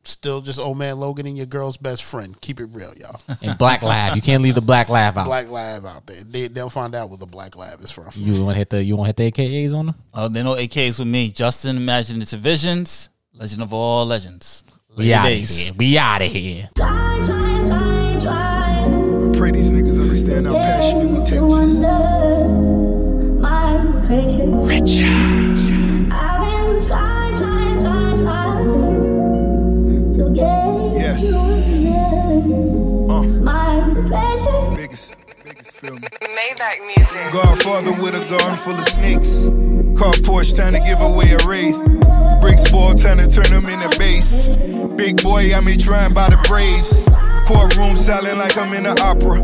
[0.02, 2.38] Still just old man Logan and your girl's best friend.
[2.40, 3.20] Keep it real, y'all.
[3.42, 4.16] And Black Lab.
[4.16, 5.26] You can't leave the Black Lab out.
[5.26, 6.22] Black Lab out there.
[6.24, 8.06] They, they'll find out where the Black Lab is from.
[8.14, 9.94] You want to hit the you want to hit the AKAs on them?
[10.14, 11.30] Oh, they know AKAs with me.
[11.30, 14.62] Justin, Imaginative Visions, Legend of All Legends.
[14.96, 15.58] We Later out of days.
[15.58, 15.74] here.
[15.76, 16.68] We out of here.
[16.80, 17.20] I
[19.36, 21.80] pray these niggas understand how passionate we take this.
[24.68, 25.49] Rich.
[35.80, 36.08] Feel me.
[36.20, 37.32] Maybach music.
[37.32, 39.48] Godfather with a garden full of snakes.
[39.96, 41.80] Car Porsche trying to give away a wraith.
[42.42, 44.48] Bricks ball trying to turn them into base.
[45.00, 47.08] Big boy, I'm me trying by the Braves.
[47.48, 49.40] Courtroom silent like I'm in the opera.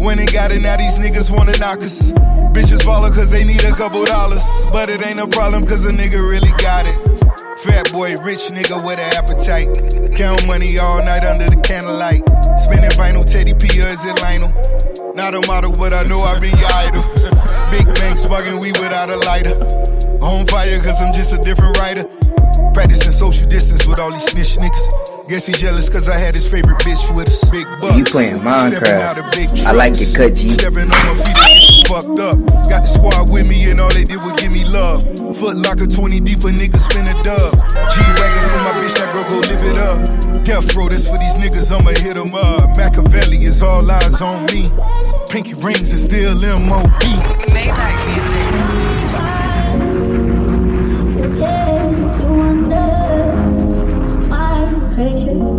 [0.00, 2.14] When they got it, now these niggas wanna knock us.
[2.56, 4.64] Bitches follow cause they need a couple dollars.
[4.72, 7.23] But it ain't a problem cause a nigga really got it.
[7.56, 9.70] Fat boy, rich nigga with an appetite.
[10.16, 12.26] Count money all night under the candlelight.
[12.58, 14.50] Spinning vinyl, Teddy P or is it Lionel?
[15.14, 17.04] Not a model, but I know I be idol.
[17.70, 19.54] Big bank smuggling we without a lighter.
[20.20, 22.04] On fire, cause I'm just a different writer.
[22.74, 25.13] Practicing social distance with all these snitch niggas.
[25.26, 27.48] Guess he jealous cause I had his favorite bitch with us.
[27.48, 27.96] Big bucks.
[27.96, 29.66] You playing Stepping out of big Minecraft.
[29.66, 30.50] I like your cut, G.
[30.50, 32.36] Stepping on my feet and get fucked up.
[32.68, 35.00] Got the squad with me and all they did was give me love.
[35.34, 37.56] Foot locker 20 deep, a nigga spin a dub.
[37.56, 40.44] G-Wagon for my bitch, that girl go live it up.
[40.44, 42.76] Death row, that's for these niggas, I'ma hit 'em up.
[42.76, 44.70] Machiavelli is all eyes on me.
[45.30, 46.84] Pinky rings and still MOB.
[55.04, 55.53] Rachel.